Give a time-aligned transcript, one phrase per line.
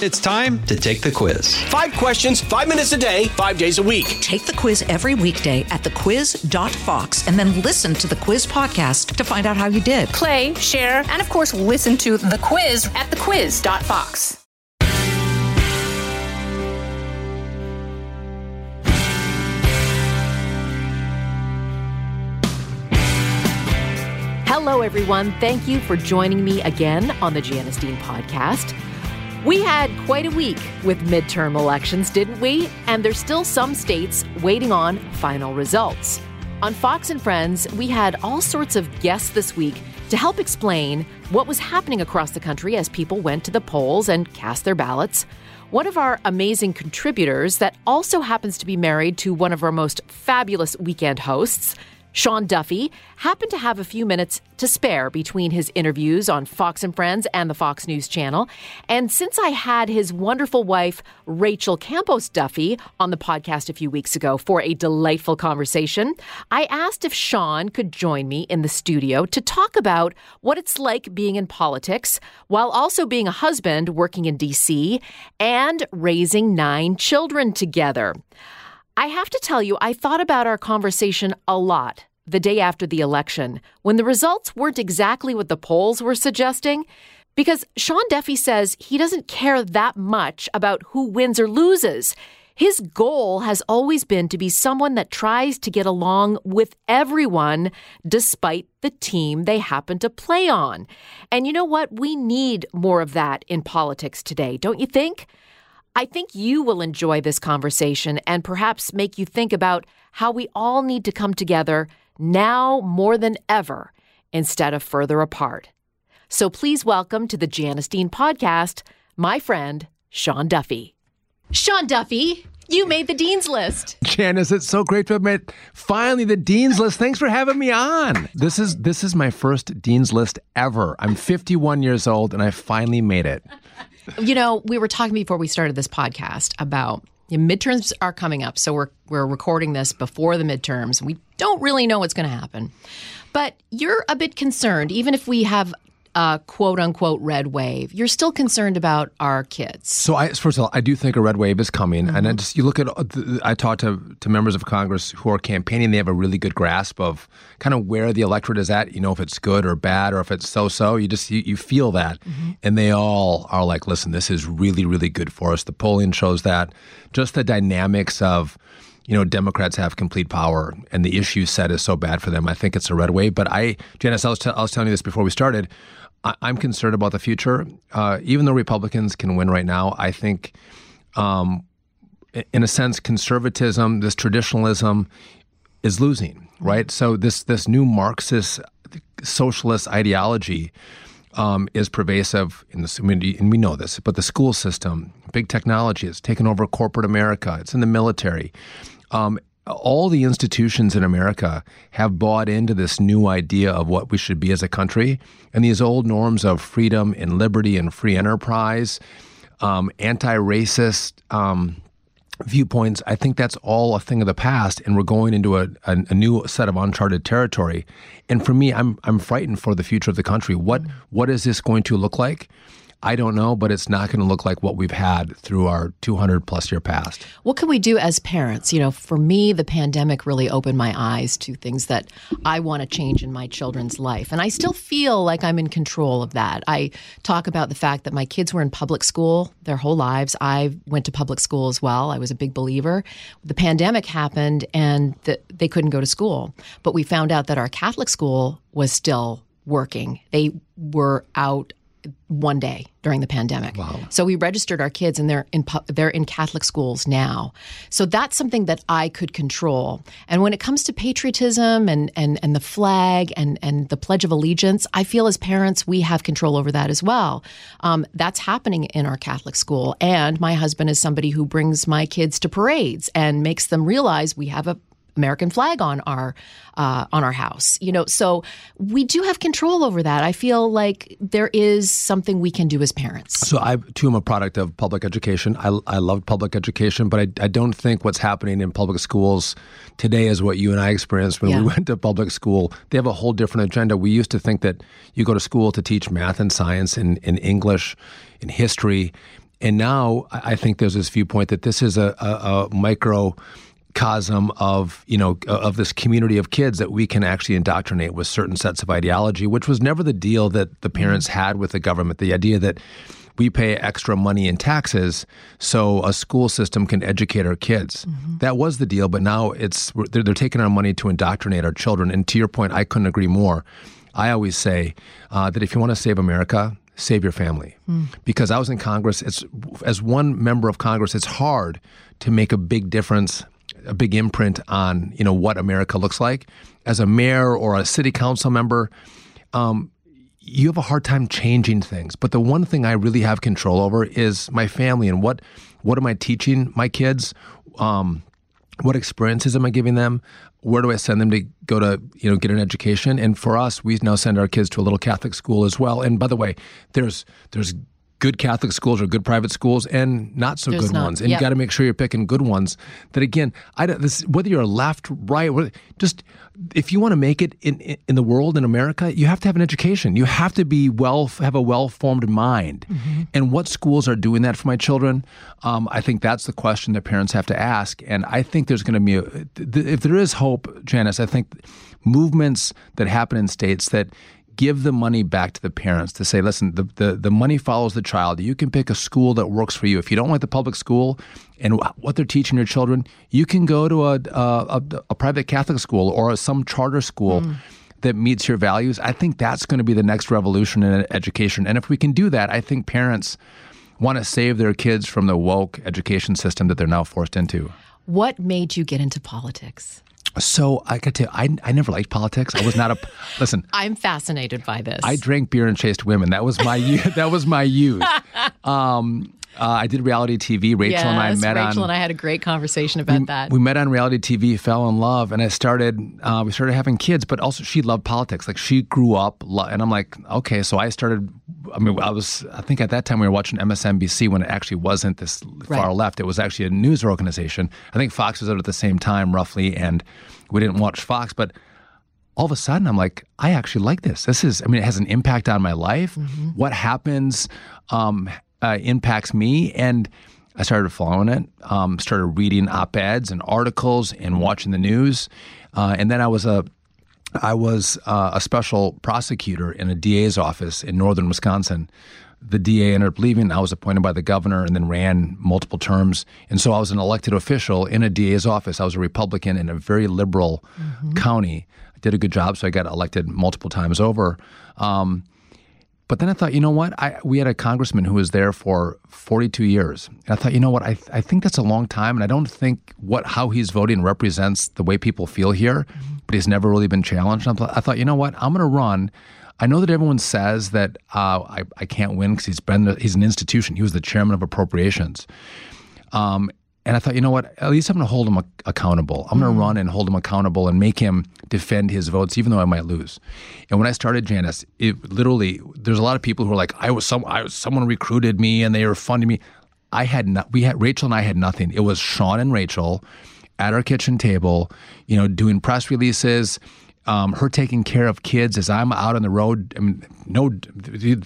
[0.00, 1.56] It's time to take the quiz.
[1.64, 4.06] Five questions, five minutes a day, five days a week.
[4.20, 9.24] Take the quiz every weekday at thequiz.fox and then listen to the quiz podcast to
[9.24, 10.08] find out how you did.
[10.10, 14.44] Play, share, and of course, listen to the quiz at thequiz.fox.
[24.46, 25.32] Hello, everyone.
[25.40, 28.78] Thank you for joining me again on the Janice Dean podcast.
[29.44, 32.68] We had quite a week with midterm elections, didn't we?
[32.88, 36.20] And there's still some states waiting on final results.
[36.60, 39.80] On Fox and Friends, we had all sorts of guests this week
[40.10, 44.08] to help explain what was happening across the country as people went to the polls
[44.08, 45.24] and cast their ballots.
[45.70, 49.70] One of our amazing contributors that also happens to be married to one of our
[49.70, 51.76] most fabulous weekend hosts,
[52.18, 56.82] Sean Duffy happened to have a few minutes to spare between his interviews on Fox
[56.82, 58.48] and Friends and the Fox News Channel.
[58.88, 63.88] And since I had his wonderful wife, Rachel Campos Duffy, on the podcast a few
[63.88, 66.14] weeks ago for a delightful conversation,
[66.50, 70.76] I asked if Sean could join me in the studio to talk about what it's
[70.76, 75.00] like being in politics while also being a husband working in DC
[75.38, 78.16] and raising nine children together.
[78.96, 82.86] I have to tell you, I thought about our conversation a lot the day after
[82.86, 86.84] the election when the results weren't exactly what the polls were suggesting.
[87.34, 92.16] Because Sean Duffy says he doesn't care that much about who wins or loses.
[92.58, 97.70] His goal has always been to be someone that tries to get along with everyone
[98.04, 100.88] despite the team they happen to play on.
[101.30, 102.00] And you know what?
[102.00, 105.28] We need more of that in politics today, don't you think?
[105.94, 110.48] I think you will enjoy this conversation and perhaps make you think about how we
[110.52, 111.86] all need to come together
[112.18, 113.92] now more than ever
[114.32, 115.70] instead of further apart.
[116.28, 118.82] So please welcome to the Janice Dean podcast,
[119.16, 120.94] my friend, Sean Duffy.
[121.50, 123.96] Sean Duffy, you made the Dean's List.
[124.04, 126.98] Janice, it's so great to have met finally the Dean's List.
[126.98, 128.28] Thanks for having me on.
[128.34, 130.94] This is this is my first Dean's List ever.
[130.98, 133.42] I'm 51 years old and I finally made it.
[134.18, 138.58] You know, we were talking before we started this podcast about midterms are coming up,
[138.58, 141.02] so we're we're recording this before the midterms.
[141.02, 142.72] We don't really know what's going to happen,
[143.32, 145.74] but you're a bit concerned, even if we have
[146.14, 147.92] a quote unquote red wave.
[147.92, 149.90] You're still concerned about our kids.
[149.90, 152.16] So, I, first of all, I do think a red wave is coming, mm-hmm.
[152.16, 152.88] and I just you look at.
[153.42, 156.54] I talk to to members of Congress who are campaigning; they have a really good
[156.54, 158.92] grasp of kind of where the electorate is at.
[158.92, 160.96] You know, if it's good or bad, or if it's so so.
[160.96, 162.52] You just you, you feel that, mm-hmm.
[162.62, 166.12] and they all are like, "Listen, this is really really good for us." The polling
[166.12, 166.72] shows that.
[167.14, 168.58] Just the dynamics of
[169.08, 172.46] you know, Democrats have complete power and the issue set is so bad for them.
[172.46, 173.34] I think it's a red wave.
[173.34, 175.66] But I, Janice, I was, t- I was telling you this before we started.
[176.24, 177.66] I, am concerned about the future.
[177.92, 180.52] Uh, even though Republicans can win right now, I think,
[181.16, 181.64] um,
[182.52, 185.08] in a sense, conservatism, this traditionalism,
[185.82, 186.46] is losing.
[186.60, 186.90] Right.
[186.90, 188.60] So this this new Marxist
[189.22, 190.72] socialist ideology
[191.34, 194.00] um, is pervasive in the community, and we know this.
[194.00, 197.56] But the school system, big technology, has taken over corporate America.
[197.60, 198.52] It's in the military.
[199.10, 204.18] Um, all the institutions in America have bought into this new idea of what we
[204.18, 205.20] should be as a country,
[205.52, 208.98] and these old norms of freedom and liberty and free enterprise,
[209.60, 211.76] um, anti-racist um,
[212.44, 213.02] viewpoints.
[213.06, 215.96] I think that's all a thing of the past, and we're going into a, a,
[216.08, 217.84] a, new set of uncharted territory.
[218.28, 220.54] And for me, I'm I'm frightened for the future of the country.
[220.54, 222.48] What what is this going to look like?
[223.00, 225.92] I don't know, but it's not going to look like what we've had through our
[226.00, 227.22] 200 plus year past.
[227.44, 228.72] What can we do as parents?
[228.72, 232.10] You know, for me, the pandemic really opened my eyes to things that
[232.44, 234.32] I want to change in my children's life.
[234.32, 236.64] And I still feel like I'm in control of that.
[236.66, 236.90] I
[237.22, 240.34] talk about the fact that my kids were in public school their whole lives.
[240.40, 242.10] I went to public school as well.
[242.10, 243.04] I was a big believer.
[243.44, 246.52] The pandemic happened and the, they couldn't go to school.
[246.82, 250.18] But we found out that our Catholic school was still working.
[250.32, 251.72] They were out
[252.28, 253.76] one day during the pandemic.
[253.76, 254.00] Wow.
[254.10, 257.52] So we registered our kids and they're in they're in Catholic schools now.
[257.90, 260.02] So that's something that I could control.
[260.28, 264.24] And when it comes to patriotism and and and the flag and and the Pledge
[264.24, 267.44] of Allegiance, I feel as parents we have control over that as well.
[267.80, 269.96] Um, that's happening in our Catholic school.
[270.00, 274.36] And my husband is somebody who brings my kids to parades and makes them realize
[274.36, 274.76] we have a
[275.18, 276.34] American flag on our
[276.78, 277.76] uh, on our house.
[277.82, 278.44] You know, so
[278.78, 280.24] we do have control over that.
[280.24, 283.40] I feel like there is something we can do as parents.
[283.40, 285.56] So I too am a product of public education.
[285.58, 289.56] I, I love public education, but I, I don't think what's happening in public schools
[289.98, 291.60] today is what you and I experienced when yeah.
[291.60, 292.72] we went to public school.
[292.90, 293.96] They have a whole different agenda.
[293.96, 294.82] We used to think that
[295.14, 297.96] you go to school to teach math and science and, and English
[298.40, 299.12] and history
[299.60, 302.74] and now I think there's this viewpoint that this is a, a, a
[303.98, 308.26] microcosm of you know of this community of kids that we can actually indoctrinate with
[308.26, 311.38] certain sets of ideology, which was never the deal that the parents mm-hmm.
[311.38, 312.18] had with the government.
[312.18, 312.78] The idea that
[313.36, 315.24] we pay extra money in taxes
[315.58, 318.04] so a school system can educate our kids.
[318.04, 318.38] Mm-hmm.
[318.38, 321.72] That was the deal, but now it's they're, they're taking our money to indoctrinate our
[321.72, 322.10] children.
[322.10, 323.64] And to your point, I couldn't agree more.
[324.14, 324.94] I always say
[325.30, 327.76] uh, that if you want to save America, save your family.
[327.86, 328.04] Hmm.
[328.24, 329.44] Because I was in Congress, it's
[329.84, 331.80] as one member of Congress, it's hard
[332.20, 333.44] to make a big difference,
[333.88, 336.48] a big imprint on you know what America looks like.
[336.86, 338.90] As a mayor or a city council member,
[339.52, 339.90] um,
[340.40, 342.16] you have a hard time changing things.
[342.16, 345.42] But the one thing I really have control over is my family and what
[345.82, 347.34] what am I teaching my kids?
[347.78, 348.22] Um,
[348.82, 350.22] what experiences am I giving them?
[350.60, 353.18] Where do I send them to go to, you know, get an education?
[353.18, 356.02] And for us, we now send our kids to a little Catholic school as well.
[356.02, 356.56] And by the way,
[356.92, 357.74] there's there's
[358.20, 361.04] good Catholic schools or good private schools and not so There's good not.
[361.04, 361.20] ones.
[361.20, 361.38] And Yep.
[361.38, 362.76] you got to make sure you're picking good ones.
[363.12, 366.24] That again, I don't, this, whether you're left, right, whether- just
[366.74, 367.78] if you want to make it in,
[368.08, 370.16] in the world in America, you have to have an education.
[370.16, 372.84] You have to be well have a well formed mind.
[373.32, 375.24] And what schools are doing that for my children?
[375.62, 378.02] Um, I think that's the question that parents have to ask.
[378.06, 379.22] And I think there's going to be a,
[379.54, 381.20] th- if there is hope, Janice.
[381.20, 381.46] I think
[382.04, 384.08] movements that happen in states that
[384.58, 387.94] give the money back to the parents to say, listen, the, the, the money follows
[387.94, 388.40] the child.
[388.40, 389.98] You can pick a school that works for you.
[389.98, 391.18] If you don't like the public school
[391.60, 395.46] and what they're teaching your children, you can go to a, a, a, a private
[395.46, 397.40] Catholic school or some charter school.
[397.40, 397.52] Hmm.
[398.02, 399.00] That meets your values.
[399.00, 401.66] I think that's going to be the next revolution in education.
[401.66, 403.36] And if we can do that, I think parents
[403.98, 407.72] want to save their kids from the woke education system that they're now forced into.
[408.06, 410.04] What made you get into politics?
[410.38, 411.28] So I got to.
[411.32, 412.54] I, I never liked politics.
[412.54, 412.98] I was not a.
[413.40, 415.00] listen, I'm fascinated by this.
[415.02, 416.30] I drank beer and chased women.
[416.30, 417.14] That was my youth.
[417.14, 418.02] that was my youth.
[418.64, 420.78] Um, uh, I did reality TV.
[420.78, 421.66] Rachel yes, and I met Rachel on.
[421.66, 423.50] Rachel and I had a great conversation about that.
[423.50, 425.98] we met on reality TV, fell in love, and I started.
[426.22, 428.46] Uh, we started having kids, but also she loved politics.
[428.46, 430.62] Like she grew up, lo- and I'm like, okay.
[430.62, 431.28] So I started.
[431.74, 432.44] I mean, I was.
[432.52, 435.92] I think at that time we were watching MSNBC when it actually wasn't this far
[435.92, 436.20] left.
[436.20, 437.70] It was actually a news organization.
[437.92, 440.04] I think Fox was out at the same time, roughly, and
[440.50, 441.52] we didn't watch Fox, but
[442.36, 444.24] all of a sudden I'm like, I actually like this.
[444.24, 446.16] This is, I mean, it has an impact on my life.
[446.54, 447.48] What happens
[447.90, 448.30] um,
[448.62, 449.72] uh, impacts me.
[449.72, 450.08] And
[450.56, 455.28] I started following it, um, started reading op eds and articles and watching the news.
[455.74, 456.64] Uh, and then I was a
[457.42, 461.90] I was uh, a special prosecutor in a DA's office in northern Wisconsin.
[462.40, 463.52] The DA ended up leaving.
[463.52, 466.24] I was appointed by the governor and then ran multiple terms.
[466.48, 468.80] And so I was an elected official in a DA's office.
[468.80, 470.64] I was a Republican in a very liberal
[471.16, 471.66] county.
[471.94, 474.38] I did a good job, so I got elected multiple times over.
[474.78, 475.24] Um,
[476.08, 476.94] but then I thought, you know what?
[476.98, 480.08] I, we had a congressman who was there for 42 years.
[480.08, 480.82] And I thought, you know what?
[480.82, 482.16] I, I think that's a long time.
[482.16, 485.86] And I don't think what how he's voting represents the way people feel here,
[486.26, 487.46] but he's never really been challenged.
[487.46, 488.34] And I thought, I thought you know what?
[488.38, 489.10] I'm going to run.
[489.60, 493.14] I know that everyone says that uh, I, I can't win because he's been he's
[493.14, 493.76] an institution.
[493.76, 495.26] He was the chairman of appropriations.
[496.12, 496.50] Um,
[496.88, 497.52] and I thought, you know what?
[497.58, 499.28] At least I'm going to hold him ac- accountable.
[499.30, 502.50] I'm going to run and hold him accountable and make him defend his votes, even
[502.50, 503.20] though I might lose.
[503.68, 506.74] And when I started Janice, it literally there's a lot of people who are like,
[506.78, 509.40] I was some, I was someone recruited me and they were funding me.
[509.90, 510.52] I had not.
[510.52, 511.72] We had Rachel and I had nothing.
[511.72, 513.02] It was Sean and Rachel
[513.58, 514.70] at our kitchen table,
[515.06, 516.60] you know, doing press releases.
[517.06, 519.72] Um, her taking care of kids as I'm out on the road.
[519.78, 520.50] I mean, no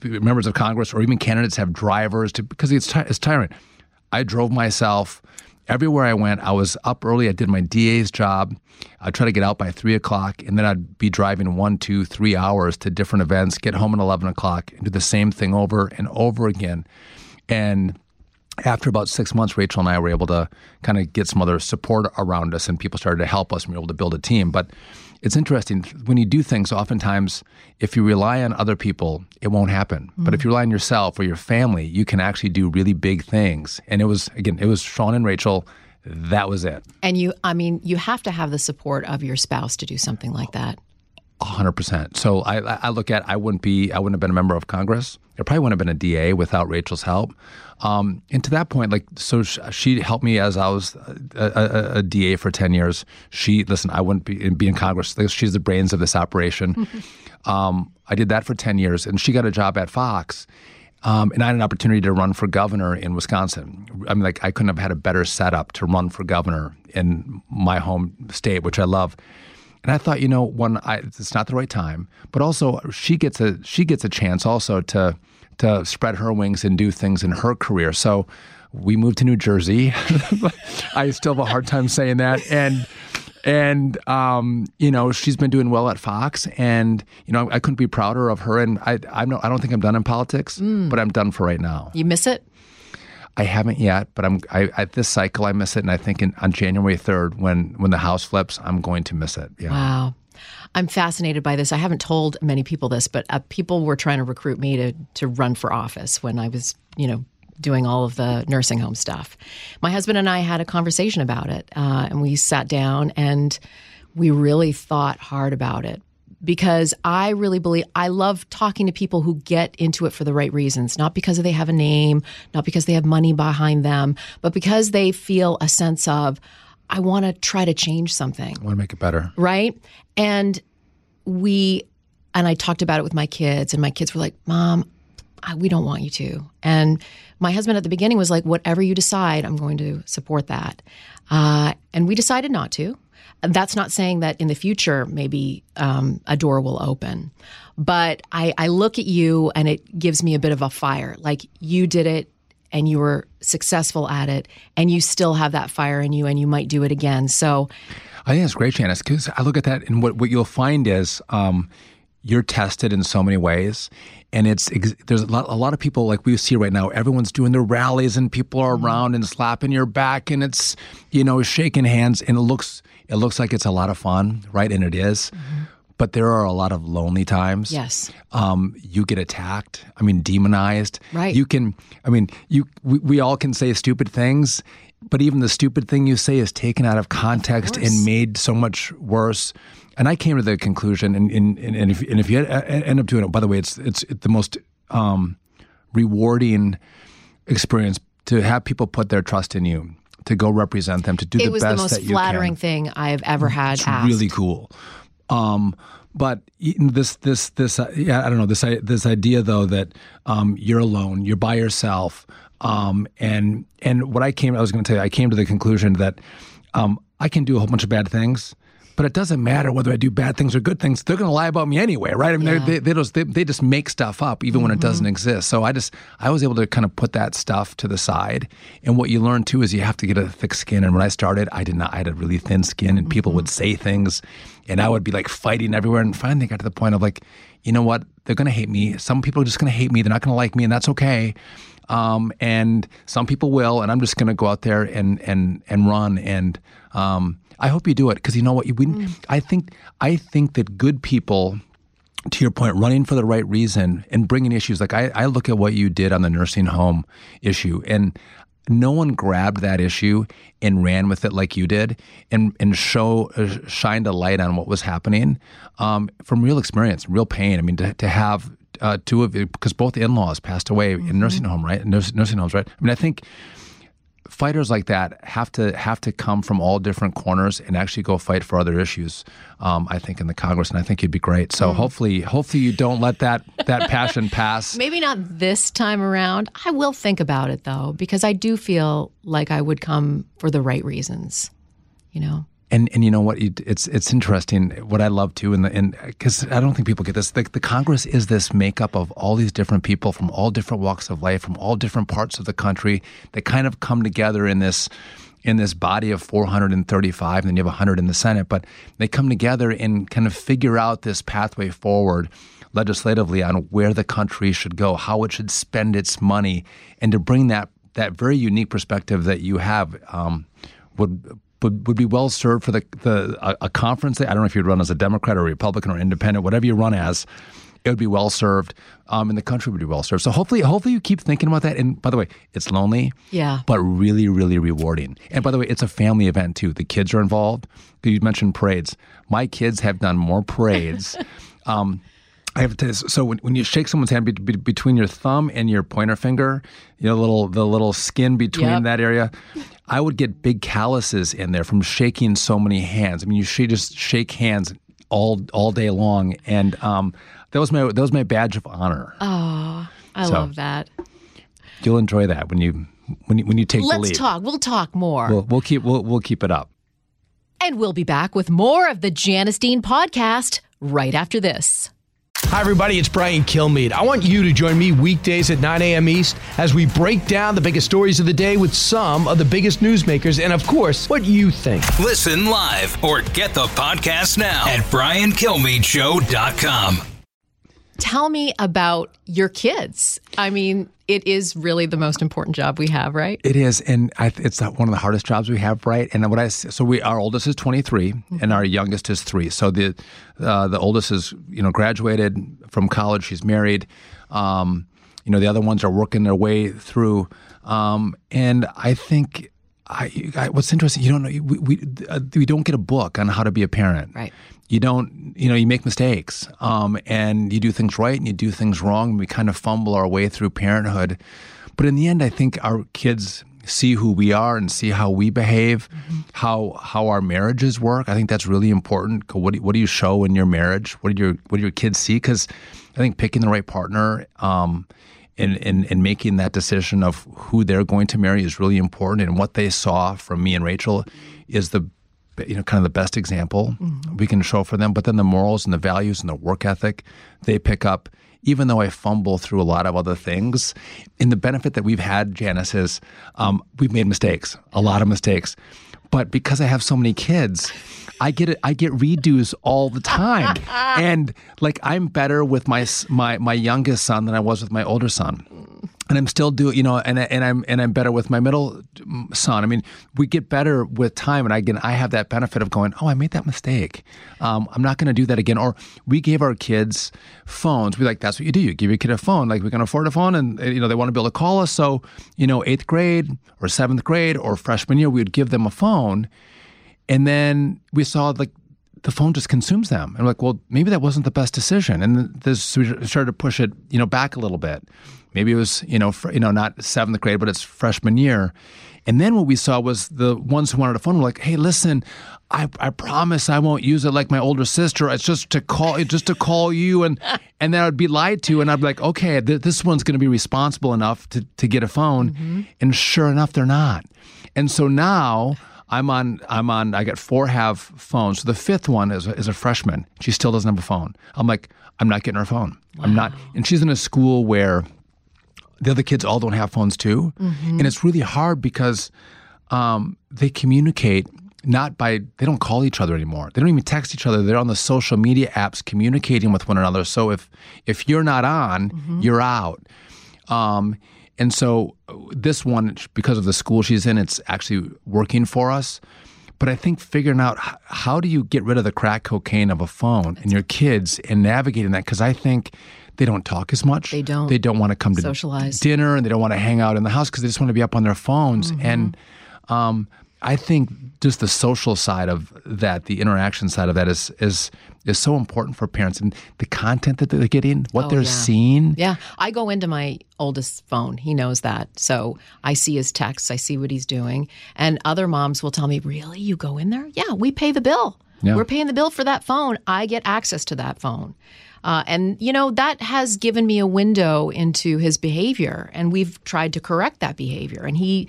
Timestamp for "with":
133.03-133.15, 261.09-261.25, 368.35-368.51, 378.59-378.75, 462.45-462.69, 464.63-464.71, 468.13-468.29, 470.85-471.15, 536.53-536.69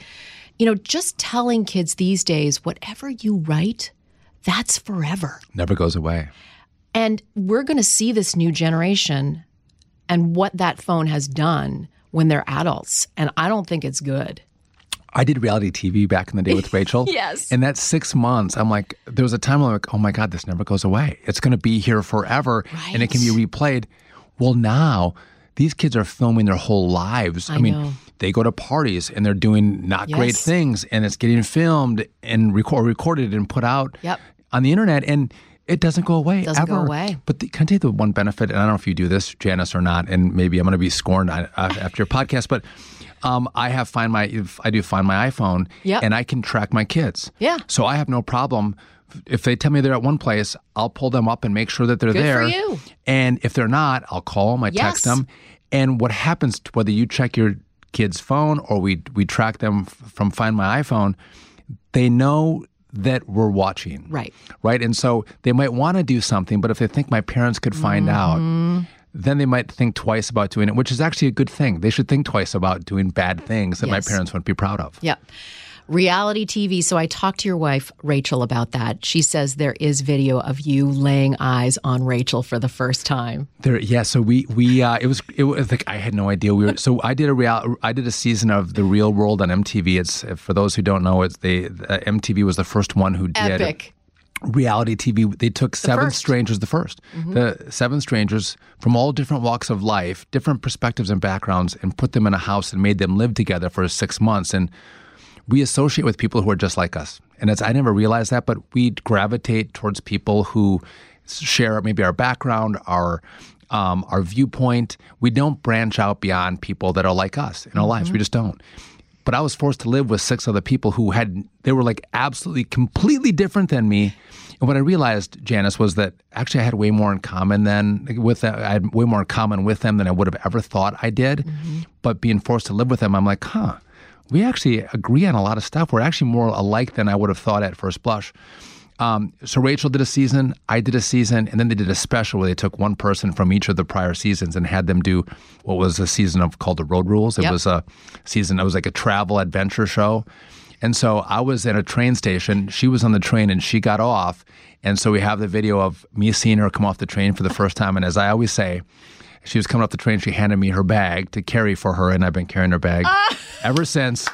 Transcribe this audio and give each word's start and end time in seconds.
you 0.57 0.65
know, 0.65 0.75
just 0.75 1.17
telling 1.19 1.65
kids 1.65 1.95
these 1.95 2.23
days, 2.23 2.65
whatever 2.65 3.09
you 3.09 3.37
write, 3.37 3.91
that's 4.43 4.77
forever. 4.77 5.39
Never 5.53 5.75
goes 5.75 5.95
away. 5.95 6.29
And 6.95 7.21
we're 7.35 7.63
going 7.63 7.77
to 7.77 7.83
see 7.83 8.11
this 8.11 8.35
new 8.35 8.51
generation 8.51 9.43
and 10.09 10.35
what 10.35 10.55
that 10.57 10.81
phone 10.81 11.07
has 11.07 11.27
done 11.27 11.87
when 12.11 12.27
they're 12.27 12.43
adults. 12.47 13.07
And 13.17 13.31
I 13.37 13.47
don't 13.49 13.67
think 13.67 13.85
it's 13.85 13.99
good. 13.99 14.41
I 15.15 15.23
did 15.23 15.41
reality 15.41 15.71
TV 15.71 16.07
back 16.07 16.29
in 16.31 16.37
the 16.37 16.43
day 16.43 16.53
with 16.53 16.73
Rachel. 16.73 17.05
yes. 17.07 17.51
And 17.51 17.63
that 17.63 17.77
six 17.77 18.15
months, 18.15 18.57
I'm 18.57 18.69
like, 18.69 18.97
there 19.05 19.23
was 19.23 19.33
a 19.33 19.37
time 19.37 19.61
I'm 19.61 19.71
like, 19.71 19.93
oh 19.93 19.97
my 19.97 20.11
God, 20.11 20.31
this 20.31 20.47
never 20.47 20.63
goes 20.63 20.83
away. 20.83 21.19
It's 21.25 21.39
going 21.39 21.51
to 21.51 21.57
be 21.57 21.79
here 21.79 22.01
forever 22.01 22.65
right. 22.73 22.93
and 22.93 23.03
it 23.03 23.09
can 23.09 23.21
be 23.21 23.45
replayed. 23.45 23.85
Well, 24.39 24.53
now 24.53 25.13
these 25.55 25.73
kids 25.73 25.95
are 25.95 26.03
filming 26.03 26.45
their 26.45 26.55
whole 26.55 26.89
lives. 26.89 27.49
I, 27.49 27.55
I 27.55 27.57
mean, 27.59 27.73
know. 27.73 27.93
they 28.19 28.31
go 28.31 28.43
to 28.43 28.51
parties 28.51 29.09
and 29.09 29.25
they're 29.25 29.33
doing 29.33 29.87
not 29.87 30.09
yes. 30.09 30.17
great 30.17 30.35
things 30.35 30.83
and 30.85 31.05
it's 31.05 31.15
getting 31.15 31.43
filmed 31.43 32.07
and 32.23 32.53
record, 32.53 32.85
recorded 32.85 33.33
and 33.33 33.47
put 33.47 33.63
out 33.63 33.97
yep. 34.01 34.19
on 34.51 34.63
the 34.63 34.71
internet. 34.71 35.03
And 35.03 35.33
it 35.67 35.79
doesn't 35.79 36.05
go 36.05 36.15
away. 36.15 36.43
Doesn't 36.43 36.61
ever. 36.61 36.75
go 36.75 36.81
away. 36.81 37.17
But 37.25 37.39
the, 37.39 37.47
can 37.47 37.63
I 37.63 37.65
tell 37.65 37.75
you 37.75 37.79
the 37.79 37.91
one 37.91 38.11
benefit? 38.11 38.49
And 38.49 38.59
I 38.59 38.63
don't 38.63 38.69
know 38.69 38.75
if 38.75 38.87
you 38.87 38.93
do 38.93 39.07
this, 39.07 39.33
Janice, 39.35 39.73
or 39.73 39.81
not. 39.81 40.09
And 40.09 40.35
maybe 40.35 40.59
I'm 40.59 40.65
going 40.65 40.73
to 40.73 40.77
be 40.77 40.89
scorned 40.89 41.29
after 41.29 42.01
your 42.01 42.07
podcast. 42.07 42.47
But 42.47 42.65
um, 43.23 43.49
I 43.55 43.69
have 43.69 43.89
find 43.89 44.11
my 44.11 44.23
I 44.63 44.69
do 44.69 44.81
find 44.81 45.07
my 45.07 45.29
iPhone, 45.29 45.67
and 46.01 46.13
I 46.13 46.23
can 46.23 46.41
track 46.41 46.73
my 46.73 46.85
kids. 46.85 47.31
Yeah. 47.39 47.57
So 47.67 47.85
I 47.85 47.95
have 47.95 48.09
no 48.09 48.21
problem. 48.21 48.75
If 49.27 49.43
they 49.43 49.55
tell 49.55 49.71
me 49.71 49.81
they're 49.81 49.93
at 49.93 50.01
one 50.01 50.17
place, 50.17 50.55
I'll 50.75 50.89
pull 50.89 51.11
them 51.11 51.27
up 51.27 51.43
and 51.43 51.53
make 51.53 51.69
sure 51.69 51.85
that 51.85 51.99
they're 51.99 52.13
Good 52.13 52.23
there. 52.23 52.41
For 52.41 52.47
you. 52.47 52.79
And 53.05 53.39
if 53.43 53.53
they're 53.53 53.67
not, 53.67 54.03
I'll 54.09 54.21
call 54.21 54.53
them. 54.53 54.63
I 54.63 54.69
yes. 54.69 54.81
text 54.81 55.03
them. 55.03 55.27
And 55.71 56.01
what 56.01 56.11
happens 56.11 56.59
whether 56.73 56.91
you 56.91 57.05
check 57.05 57.37
your 57.37 57.55
kid's 57.91 58.19
phone 58.19 58.59
or 58.59 58.79
we 58.79 59.01
we 59.13 59.25
track 59.25 59.59
them 59.59 59.85
from 59.85 60.31
Find 60.31 60.55
My 60.55 60.81
iPhone, 60.81 61.15
they 61.93 62.09
know 62.09 62.65
that 62.91 63.27
we're 63.27 63.49
watching. 63.49 64.05
Right. 64.09 64.33
Right. 64.61 64.81
And 64.81 64.95
so 64.95 65.25
they 65.41 65.51
might 65.51 65.73
want 65.73 65.97
to 65.97 66.03
do 66.03 66.21
something, 66.21 66.61
but 66.61 66.69
if 66.71 66.79
they 66.79 66.87
think 66.87 67.09
my 67.09 67.21
parents 67.21 67.59
could 67.59 67.75
find 67.75 68.07
mm-hmm. 68.07 68.15
out, 68.79 68.87
then 69.13 69.37
they 69.37 69.45
might 69.45 69.71
think 69.71 69.95
twice 69.95 70.29
about 70.29 70.49
doing 70.49 70.67
it, 70.67 70.75
which 70.75 70.91
is 70.91 70.99
actually 70.99 71.27
a 71.27 71.31
good 71.31 71.49
thing. 71.49 71.81
They 71.81 71.89
should 71.89 72.07
think 72.07 72.25
twice 72.25 72.55
about 72.55 72.85
doing 72.85 73.09
bad 73.09 73.45
things 73.45 73.79
that 73.79 73.87
yes. 73.87 73.91
my 73.91 74.11
parents 74.11 74.33
wouldn't 74.33 74.45
be 74.45 74.53
proud 74.53 74.79
of. 74.79 74.97
Yeah. 75.01 75.15
reality 75.87 76.45
TV. 76.45 76.83
So 76.83 76.97
I 76.97 77.05
talked 77.05 77.41
to 77.41 77.47
your 77.47 77.57
wife, 77.57 77.91
Rachel, 78.01 78.41
about 78.41 78.71
that. 78.71 79.05
She 79.05 79.21
says 79.21 79.55
there 79.55 79.75
is 79.79 80.01
video 80.01 80.39
of 80.39 80.61
you 80.61 80.89
laying 80.89 81.35
eyes 81.39 81.77
on 81.83 82.03
Rachel 82.03 82.41
for 82.41 82.57
the 82.57 82.69
first 82.69 83.05
time. 83.05 83.47
There, 83.59 83.79
yeah. 83.79 84.03
So 84.03 84.21
we 84.21 84.45
we 84.55 84.81
uh, 84.81 84.97
it 84.99 85.07
was 85.07 85.21
it 85.35 85.43
was 85.43 85.69
like 85.69 85.83
I 85.85 85.97
had 85.97 86.15
no 86.15 86.29
idea 86.29 86.55
we 86.55 86.65
were. 86.65 86.77
So 86.77 86.99
I 87.03 87.13
did 87.13 87.29
a 87.29 87.33
real 87.33 87.75
I 87.83 87.93
did 87.93 88.07
a 88.07 88.11
season 88.11 88.49
of 88.49 88.73
The 88.73 88.83
Real 88.83 89.13
World 89.13 89.41
on 89.41 89.49
MTV. 89.49 89.99
It's 89.99 90.23
for 90.41 90.53
those 90.53 90.73
who 90.73 90.81
don't 90.81 91.03
know, 91.03 91.21
it's 91.21 91.37
the, 91.37 91.65
uh, 91.65 91.99
MTV 91.99 92.43
was 92.43 92.55
the 92.55 92.63
first 92.63 92.95
one 92.95 93.13
who 93.13 93.27
did 93.27 93.61
Epic. 93.61 93.92
Reality 94.43 94.95
TV. 94.95 95.37
They 95.37 95.49
took 95.49 95.75
seven 95.75 96.05
first. 96.05 96.17
strangers, 96.17 96.59
the 96.59 96.67
1st 96.67 96.99
the 97.33 97.71
seven 97.71 98.01
strangers 98.01 98.57
from 98.79 98.95
all 98.95 99.11
different 99.11 99.43
walks 99.43 99.69
of 99.69 99.83
life, 99.83 100.29
different 100.31 100.61
perspectives 100.61 101.09
and 101.09 101.21
backgrounds, 101.21 101.77
and 101.81 101.97
put 101.97 102.11
them 102.11 102.27
in 102.27 102.33
a 102.33 102.37
house 102.37 102.73
and 102.73 102.81
made 102.81 102.97
them 102.97 103.17
live 103.17 103.33
together 103.33 103.69
for 103.69 103.87
six 103.87 104.19
months. 104.19 104.53
And 104.53 104.69
we 105.47 105.61
associate 105.61 106.05
with 106.05 106.17
people 106.17 106.41
who 106.41 106.49
are 106.49 106.55
just 106.55 106.77
like 106.77 106.95
us. 106.95 107.19
And 107.39 107.49
it's, 107.49 107.61
I 107.61 107.71
never 107.71 107.91
realized 107.93 108.31
that, 108.31 108.45
but 108.45 108.57
we 108.73 108.91
gravitate 108.91 109.73
towards 109.73 109.99
people 109.99 110.45
who 110.45 110.81
share 111.27 111.81
maybe 111.81 112.03
our 112.03 112.13
background, 112.13 112.77
our 112.87 113.21
um, 113.69 114.05
our 114.09 114.21
viewpoint. 114.21 114.97
We 115.19 115.31
don't 115.31 115.61
branch 115.63 115.97
out 115.97 116.21
beyond 116.21 116.61
people 116.61 116.93
that 116.93 117.05
are 117.05 117.13
like 117.13 117.37
us 117.37 117.65
in 117.65 117.77
our 117.77 117.87
lives. 117.87 118.11
We 118.11 118.19
just 118.19 118.31
don't 118.31 118.61
but 119.25 119.33
I 119.33 119.41
was 119.41 119.55
forced 119.55 119.81
to 119.81 119.89
live 119.89 120.09
with 120.09 120.21
six 120.21 120.47
other 120.47 120.61
people 120.61 120.91
who 120.91 121.11
had 121.11 121.43
they 121.63 121.71
were 121.71 121.83
like 121.83 122.01
absolutely 122.13 122.63
completely 122.65 123.31
different 123.31 123.69
than 123.69 123.89
me. 123.89 124.15
And 124.59 124.67
what 124.67 124.77
I 124.77 124.81
realized, 124.81 125.43
Janice, 125.43 125.77
was 125.77 125.95
that 125.95 126.13
actually 126.33 126.61
I 126.61 126.63
had 126.63 126.75
way 126.75 126.91
more 126.91 127.11
in 127.11 127.19
common 127.19 127.63
than 127.63 128.07
with 128.17 128.41
them. 128.41 128.55
I 128.55 128.69
had 128.69 128.93
way 128.93 129.05
more 129.05 129.21
in 129.21 129.25
common 129.25 129.63
with 129.63 129.81
them 129.81 129.97
than 129.97 130.07
I 130.07 130.11
would 130.11 130.27
have 130.27 130.41
ever 130.45 130.61
thought 130.61 130.95
I 131.01 131.09
did. 131.09 131.39
Mm-hmm. 131.39 131.81
But 132.01 132.21
being 132.21 132.39
forced 132.39 132.67
to 132.67 132.73
live 132.73 132.89
with 132.89 132.99
them, 133.01 133.15
I'm 133.15 133.25
like, 133.25 133.43
huh, 133.43 133.77
we 134.29 134.43
actually 134.43 134.79
agree 134.79 135.25
on 135.25 135.35
a 135.35 135.43
lot 135.43 135.57
of 135.57 135.63
stuff. 135.63 135.91
We're 135.91 136.01
actually 136.01 136.31
more 136.31 136.47
alike 136.47 136.93
than 136.93 137.09
I 137.09 137.15
would 137.15 137.29
have 137.29 137.37
thought 137.37 137.63
at 137.63 137.75
first 137.75 138.03
blush. 138.03 138.33
Um, 138.99 139.33
so 139.43 139.59
Rachel 139.59 139.89
did 139.89 140.01
a 140.01 140.05
season, 140.05 140.53
I 140.69 140.79
did 140.79 140.93
a 140.95 141.01
season, 141.01 141.47
and 141.47 141.59
then 141.59 141.67
they 141.67 141.75
did 141.75 141.89
a 141.89 141.95
special 141.95 142.39
where 142.39 142.47
they 142.47 142.53
took 142.55 142.77
one 142.77 142.95
person 142.95 143.31
from 143.33 143.51
each 143.51 143.67
of 143.67 143.75
the 143.75 143.83
prior 143.83 144.13
seasons 144.13 144.55
and 144.55 144.67
had 144.67 144.87
them 144.87 145.01
do 145.01 145.25
what 145.63 145.75
was 145.75 145.99
a 145.99 146.05
season 146.07 146.41
of 146.41 146.59
called 146.59 146.77
the 146.77 146.83
Road 146.85 147.07
Rules. 147.09 147.37
It 147.39 147.43
Yep. 147.43 147.51
was 147.51 147.65
a 147.65 147.83
season. 148.23 148.59
It 148.59 148.63
was 148.63 148.75
like 148.75 148.85
a 148.85 148.91
travel 148.91 149.39
adventure 149.39 149.87
show. 149.87 150.25
And 150.81 150.95
so 150.95 151.19
I 151.19 151.39
was 151.41 151.65
at 151.65 151.75
a 151.75 151.83
train 151.83 152.13
station. 152.15 152.67
She 152.67 152.87
was 152.87 153.03
on 153.03 153.13
the 153.13 153.19
train 153.19 153.49
and 153.49 153.63
she 153.63 153.79
got 153.79 153.99
off. 153.99 154.43
And 154.83 154.99
so 154.99 155.11
we 155.11 155.21
have 155.21 155.39
the 155.39 155.47
video 155.47 155.79
of 155.79 156.05
me 156.13 156.31
seeing 156.33 156.57
her 156.57 156.69
come 156.69 156.85
off 156.85 156.97
the 156.97 157.05
train 157.05 157.33
for 157.33 157.43
the 157.43 157.49
first 157.53 157.77
time. 157.77 157.95
And 157.95 158.05
as 158.05 158.17
I 158.17 158.29
always 158.29 158.51
say, 158.51 158.81
she 159.45 159.57
was 159.57 159.65
coming 159.65 159.83
off 159.83 159.89
the 159.91 159.97
train. 159.97 160.19
She 160.19 160.31
handed 160.31 160.57
me 160.57 160.69
her 160.69 160.83
bag 160.83 161.31
to 161.31 161.41
carry 161.41 161.73
for 161.75 161.93
her, 161.93 162.09
and 162.09 162.23
I've 162.23 162.31
been 162.33 162.45
carrying 162.45 162.71
her 162.71 162.79
bag 162.79 163.05
ever 163.63 163.83
since. 163.85 164.27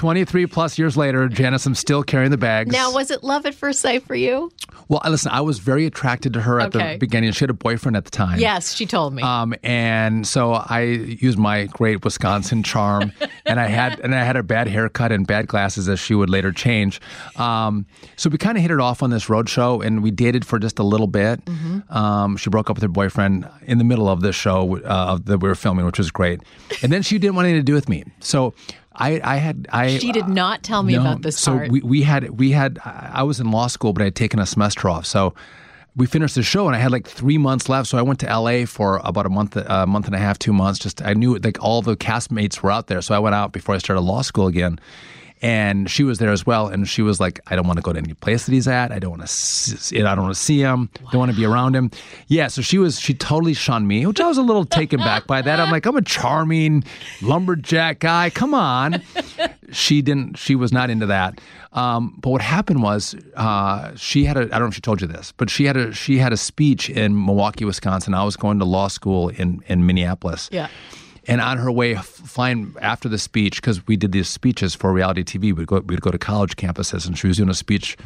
23 0.00 0.46
plus 0.46 0.78
years 0.78 0.96
later, 0.96 1.28
Janice, 1.28 1.66
I'm 1.66 1.74
still 1.74 2.02
carrying 2.02 2.30
the 2.30 2.38
bags. 2.38 2.72
Now, 2.72 2.90
was 2.90 3.10
it 3.10 3.22
love 3.22 3.44
at 3.44 3.54
first 3.54 3.80
sight 3.80 4.02
for 4.06 4.14
you? 4.14 4.50
Well, 4.88 5.02
listen, 5.06 5.30
I 5.30 5.42
was 5.42 5.58
very 5.58 5.84
attracted 5.84 6.32
to 6.32 6.40
her 6.40 6.58
at 6.58 6.74
Okay. 6.74 6.94
the 6.94 6.98
beginning. 6.98 7.32
She 7.32 7.40
had 7.40 7.50
a 7.50 7.52
boyfriend 7.52 7.98
at 7.98 8.06
the 8.06 8.10
time. 8.10 8.40
Yes, 8.40 8.72
she 8.72 8.86
told 8.86 9.12
me. 9.12 9.22
Um, 9.22 9.54
and 9.62 10.26
so 10.26 10.54
I 10.54 10.80
used 10.84 11.38
my 11.38 11.66
great 11.66 12.02
Wisconsin 12.02 12.62
charm, 12.62 13.12
and 13.44 13.60
I 13.60 13.66
had 13.66 14.00
and 14.00 14.14
I 14.14 14.24
had 14.24 14.36
a 14.36 14.42
bad 14.42 14.68
haircut 14.68 15.12
and 15.12 15.26
bad 15.26 15.48
glasses, 15.48 15.86
as 15.86 16.00
she 16.00 16.14
would 16.14 16.30
later 16.30 16.50
change. 16.50 16.98
Um, 17.36 17.84
so 18.16 18.30
we 18.30 18.38
kind 18.38 18.56
of 18.56 18.62
hit 18.62 18.70
it 18.70 18.80
off 18.80 19.02
on 19.02 19.10
this 19.10 19.28
road 19.28 19.50
show, 19.50 19.82
and 19.82 20.02
we 20.02 20.10
dated 20.10 20.46
for 20.46 20.58
just 20.58 20.78
a 20.78 20.82
little 20.82 21.08
bit. 21.08 21.44
Mm-hmm. 21.44 21.92
Um, 21.94 22.38
she 22.38 22.48
broke 22.48 22.70
up 22.70 22.76
with 22.76 22.82
her 22.82 22.88
boyfriend 22.88 23.46
in 23.66 23.76
the 23.76 23.84
middle 23.84 24.08
of 24.08 24.22
this 24.22 24.34
show 24.34 24.78
uh, 24.78 25.18
that 25.24 25.38
we 25.42 25.48
were 25.50 25.54
filming, 25.54 25.84
which 25.84 25.98
was 25.98 26.10
great. 26.10 26.40
And 26.82 26.90
then 26.90 27.02
she 27.02 27.18
didn't 27.18 27.34
want 27.36 27.48
anything 27.48 27.60
to 27.60 27.66
do 27.66 27.74
with 27.74 27.90
me. 27.90 28.04
So 28.20 28.54
I, 29.00 29.20
I 29.24 29.36
had 29.36 29.66
I 29.72 29.98
she 29.98 30.12
did 30.12 30.28
not 30.28 30.62
tell 30.62 30.82
me 30.82 30.94
no, 30.94 31.00
about 31.00 31.22
this 31.22 31.38
so 31.38 31.52
part. 31.52 31.70
we, 31.70 31.80
we 31.80 32.02
had 32.02 32.38
we 32.38 32.50
had 32.50 32.78
I 32.84 33.22
was 33.22 33.40
in 33.40 33.50
law 33.50 33.66
school, 33.66 33.92
but 33.92 34.02
I 34.02 34.06
had 34.06 34.14
taken 34.14 34.38
a 34.38 34.46
semester 34.46 34.88
off. 34.88 35.06
So 35.06 35.34
we 35.96 36.06
finished 36.06 36.34
the 36.34 36.42
show, 36.42 36.66
and 36.66 36.76
I 36.76 36.78
had 36.78 36.92
like 36.92 37.08
three 37.08 37.38
months 37.38 37.68
left. 37.68 37.88
So 37.88 37.98
I 37.98 38.02
went 38.02 38.20
to 38.20 38.28
L.A. 38.28 38.64
for 38.64 39.00
about 39.04 39.26
a 39.26 39.30
month, 39.30 39.56
a 39.56 39.86
month 39.86 40.06
and 40.06 40.14
a 40.14 40.18
half, 40.18 40.38
two 40.38 40.52
months. 40.52 40.78
Just 40.78 41.02
I 41.02 41.14
knew 41.14 41.36
like 41.38 41.62
all 41.62 41.82
the 41.82 41.96
castmates 41.96 42.62
were 42.62 42.70
out 42.70 42.86
there, 42.86 43.02
so 43.02 43.14
I 43.14 43.18
went 43.18 43.34
out 43.34 43.52
before 43.52 43.74
I 43.74 43.78
started 43.78 44.02
law 44.02 44.22
school 44.22 44.46
again. 44.46 44.78
And 45.42 45.90
she 45.90 46.04
was 46.04 46.18
there 46.18 46.30
as 46.30 46.44
well, 46.44 46.68
and 46.68 46.86
she 46.88 47.02
was 47.02 47.18
like, 47.20 47.40
"I 47.46 47.56
don't 47.56 47.66
want 47.66 47.78
to 47.78 47.82
go 47.82 47.92
to 47.92 47.98
any 47.98 48.14
place 48.14 48.46
that 48.46 48.52
he's 48.52 48.68
at. 48.68 48.92
I 48.92 48.98
don't 48.98 49.10
want 49.10 49.22
to. 49.22 49.28
See, 49.28 50.02
I 50.02 50.14
don't 50.14 50.24
want 50.24 50.34
to 50.34 50.40
see 50.40 50.60
him. 50.60 50.90
Don't 51.12 51.18
want 51.18 51.30
to 51.30 51.36
be 51.36 51.44
around 51.46 51.74
him." 51.74 51.90
Yeah, 52.28 52.48
so 52.48 52.60
she 52.62 52.78
was. 52.78 53.00
She 53.00 53.14
totally 53.14 53.54
shunned 53.54 53.88
me, 53.88 54.04
which 54.06 54.20
I 54.20 54.28
was 54.28 54.38
a 54.38 54.42
little 54.42 54.64
taken 54.66 55.00
back 55.00 55.26
by 55.26 55.40
that. 55.42 55.58
I'm 55.60 55.70
like, 55.70 55.86
I'm 55.86 55.96
a 55.96 56.02
charming 56.02 56.84
lumberjack 57.22 58.00
guy. 58.00 58.30
Come 58.30 58.54
on 58.54 59.02
she 59.72 60.02
didn't 60.02 60.36
she 60.36 60.56
was 60.56 60.72
not 60.72 60.90
into 60.90 61.06
that 61.06 61.40
um, 61.74 62.18
but 62.20 62.30
what 62.30 62.40
happened 62.40 62.82
was 62.82 63.14
uh, 63.36 63.94
she 63.94 64.24
had 64.24 64.36
a 64.36 64.40
i 64.40 64.46
don't 64.46 64.62
know 64.62 64.66
if 64.66 64.74
she 64.74 64.80
told 64.80 65.00
you 65.00 65.06
this 65.06 65.32
but 65.36 65.48
she 65.48 65.64
had 65.64 65.76
a 65.76 65.94
she 65.94 66.18
had 66.18 66.32
a 66.32 66.36
speech 66.36 66.90
in 66.90 67.24
milwaukee 67.24 67.64
wisconsin 67.64 68.12
i 68.12 68.24
was 68.24 68.36
going 68.36 68.58
to 68.58 68.64
law 68.64 68.88
school 68.88 69.28
in 69.28 69.62
in 69.68 69.86
minneapolis 69.86 70.48
Yeah. 70.52 70.66
And 71.30 71.40
on 71.40 71.56
her 71.58 71.72
way 71.72 71.94
flying 71.94 72.74
after 72.82 73.08
the 73.08 73.18
speech 73.18 73.56
because 73.60 73.86
we 73.86 73.96
did 73.96 74.12
these 74.12 74.28
speeches 74.28 74.74
for 74.74 74.92
reality 74.92 75.22
tv 75.22 75.56
we'd 75.56 75.66
go, 75.66 75.80
we'd 75.80 76.00
go 76.00 76.10
to 76.10 76.18
college 76.18 76.56
campuses 76.56 77.06
and 77.06 77.16
she 77.16 77.26
was 77.26 77.36
doing 77.36 77.48
a 77.48 77.54
speech 77.54 77.96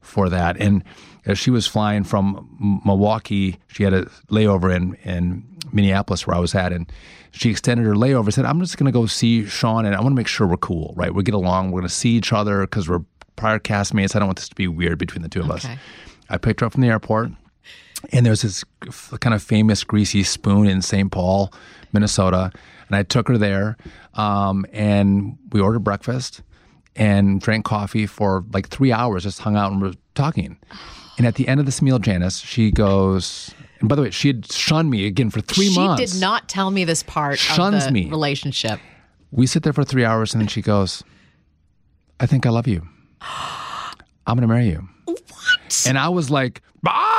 for 0.00 0.28
that 0.28 0.56
and 0.60 0.84
as 1.26 1.38
she 1.38 1.50
was 1.50 1.66
flying 1.66 2.04
from 2.04 2.80
milwaukee 2.84 3.56
she 3.68 3.82
had 3.82 3.92
a 3.92 4.04
layover 4.30 4.74
in 4.74 4.94
in 5.04 5.42
Minneapolis 5.72 6.26
where 6.26 6.36
I 6.36 6.40
was 6.40 6.54
at, 6.54 6.72
and 6.72 6.90
she 7.32 7.50
extended 7.50 7.84
her 7.86 7.94
layover. 7.94 8.32
Said, 8.32 8.44
"I'm 8.44 8.60
just 8.60 8.76
going 8.76 8.86
to 8.86 8.92
go 8.92 9.06
see 9.06 9.46
Sean, 9.46 9.84
and 9.86 9.94
I 9.94 10.00
want 10.00 10.12
to 10.12 10.16
make 10.16 10.28
sure 10.28 10.46
we're 10.46 10.56
cool, 10.56 10.94
right? 10.96 11.12
We 11.14 11.22
get 11.22 11.34
along. 11.34 11.70
We're 11.70 11.80
going 11.80 11.88
to 11.88 11.94
see 11.94 12.10
each 12.10 12.32
other 12.32 12.60
because 12.62 12.88
we're 12.88 13.02
prior 13.36 13.58
castmates. 13.58 14.14
I 14.14 14.20
don't 14.20 14.28
want 14.28 14.38
this 14.38 14.48
to 14.48 14.54
be 14.54 14.68
weird 14.68 14.98
between 14.98 15.22
the 15.22 15.28
two 15.28 15.40
of 15.40 15.50
us." 15.50 15.66
I 16.30 16.38
picked 16.38 16.60
her 16.60 16.66
up 16.66 16.72
from 16.72 16.80
the 16.80 16.88
airport, 16.88 17.32
and 18.12 18.24
there's 18.24 18.42
this 18.42 18.64
kind 19.20 19.34
of 19.34 19.42
famous 19.42 19.84
greasy 19.84 20.22
spoon 20.22 20.66
in 20.66 20.82
St. 20.82 21.10
Paul, 21.10 21.52
Minnesota, 21.92 22.50
and 22.88 22.96
I 22.96 23.02
took 23.02 23.28
her 23.28 23.38
there, 23.38 23.76
um, 24.14 24.66
and 24.72 25.36
we 25.52 25.60
ordered 25.60 25.80
breakfast 25.84 26.42
and 26.96 27.40
drank 27.40 27.64
coffee 27.64 28.06
for 28.06 28.44
like 28.52 28.68
three 28.68 28.92
hours. 28.92 29.22
Just 29.24 29.40
hung 29.40 29.56
out 29.56 29.72
and 29.72 29.80
were 29.80 29.94
talking. 30.14 30.58
And 31.18 31.26
at 31.26 31.36
the 31.36 31.46
end 31.48 31.60
of 31.60 31.66
this 31.66 31.80
meal, 31.80 31.98
Janice, 31.98 32.38
she 32.40 32.70
goes. 32.70 33.54
And 33.80 33.88
by 33.88 33.94
the 33.96 34.02
way, 34.02 34.10
she 34.10 34.28
had 34.28 34.50
shunned 34.50 34.90
me 34.90 35.06
again 35.06 35.30
for 35.30 35.40
three 35.40 35.68
she 35.68 35.74
months. 35.78 36.00
She 36.00 36.06
did 36.06 36.20
not 36.20 36.48
tell 36.48 36.70
me 36.70 36.84
this 36.84 37.02
part 37.02 37.38
Shuns 37.38 37.84
of 37.84 37.88
the 37.88 37.92
me. 37.92 38.10
relationship. 38.10 38.80
We 39.30 39.46
sit 39.46 39.62
there 39.62 39.72
for 39.72 39.84
three 39.84 40.04
hours, 40.04 40.32
and 40.32 40.40
then 40.40 40.48
she 40.48 40.62
goes, 40.62 41.02
"I 42.20 42.26
think 42.26 42.46
I 42.46 42.50
love 42.50 42.66
you. 42.68 42.86
I'm 44.26 44.36
going 44.36 44.42
to 44.42 44.46
marry 44.48 44.68
you." 44.68 44.88
What? 45.06 45.84
And 45.86 45.98
I 45.98 46.08
was 46.08 46.30
like, 46.30 46.62
"Ah, 46.86 47.13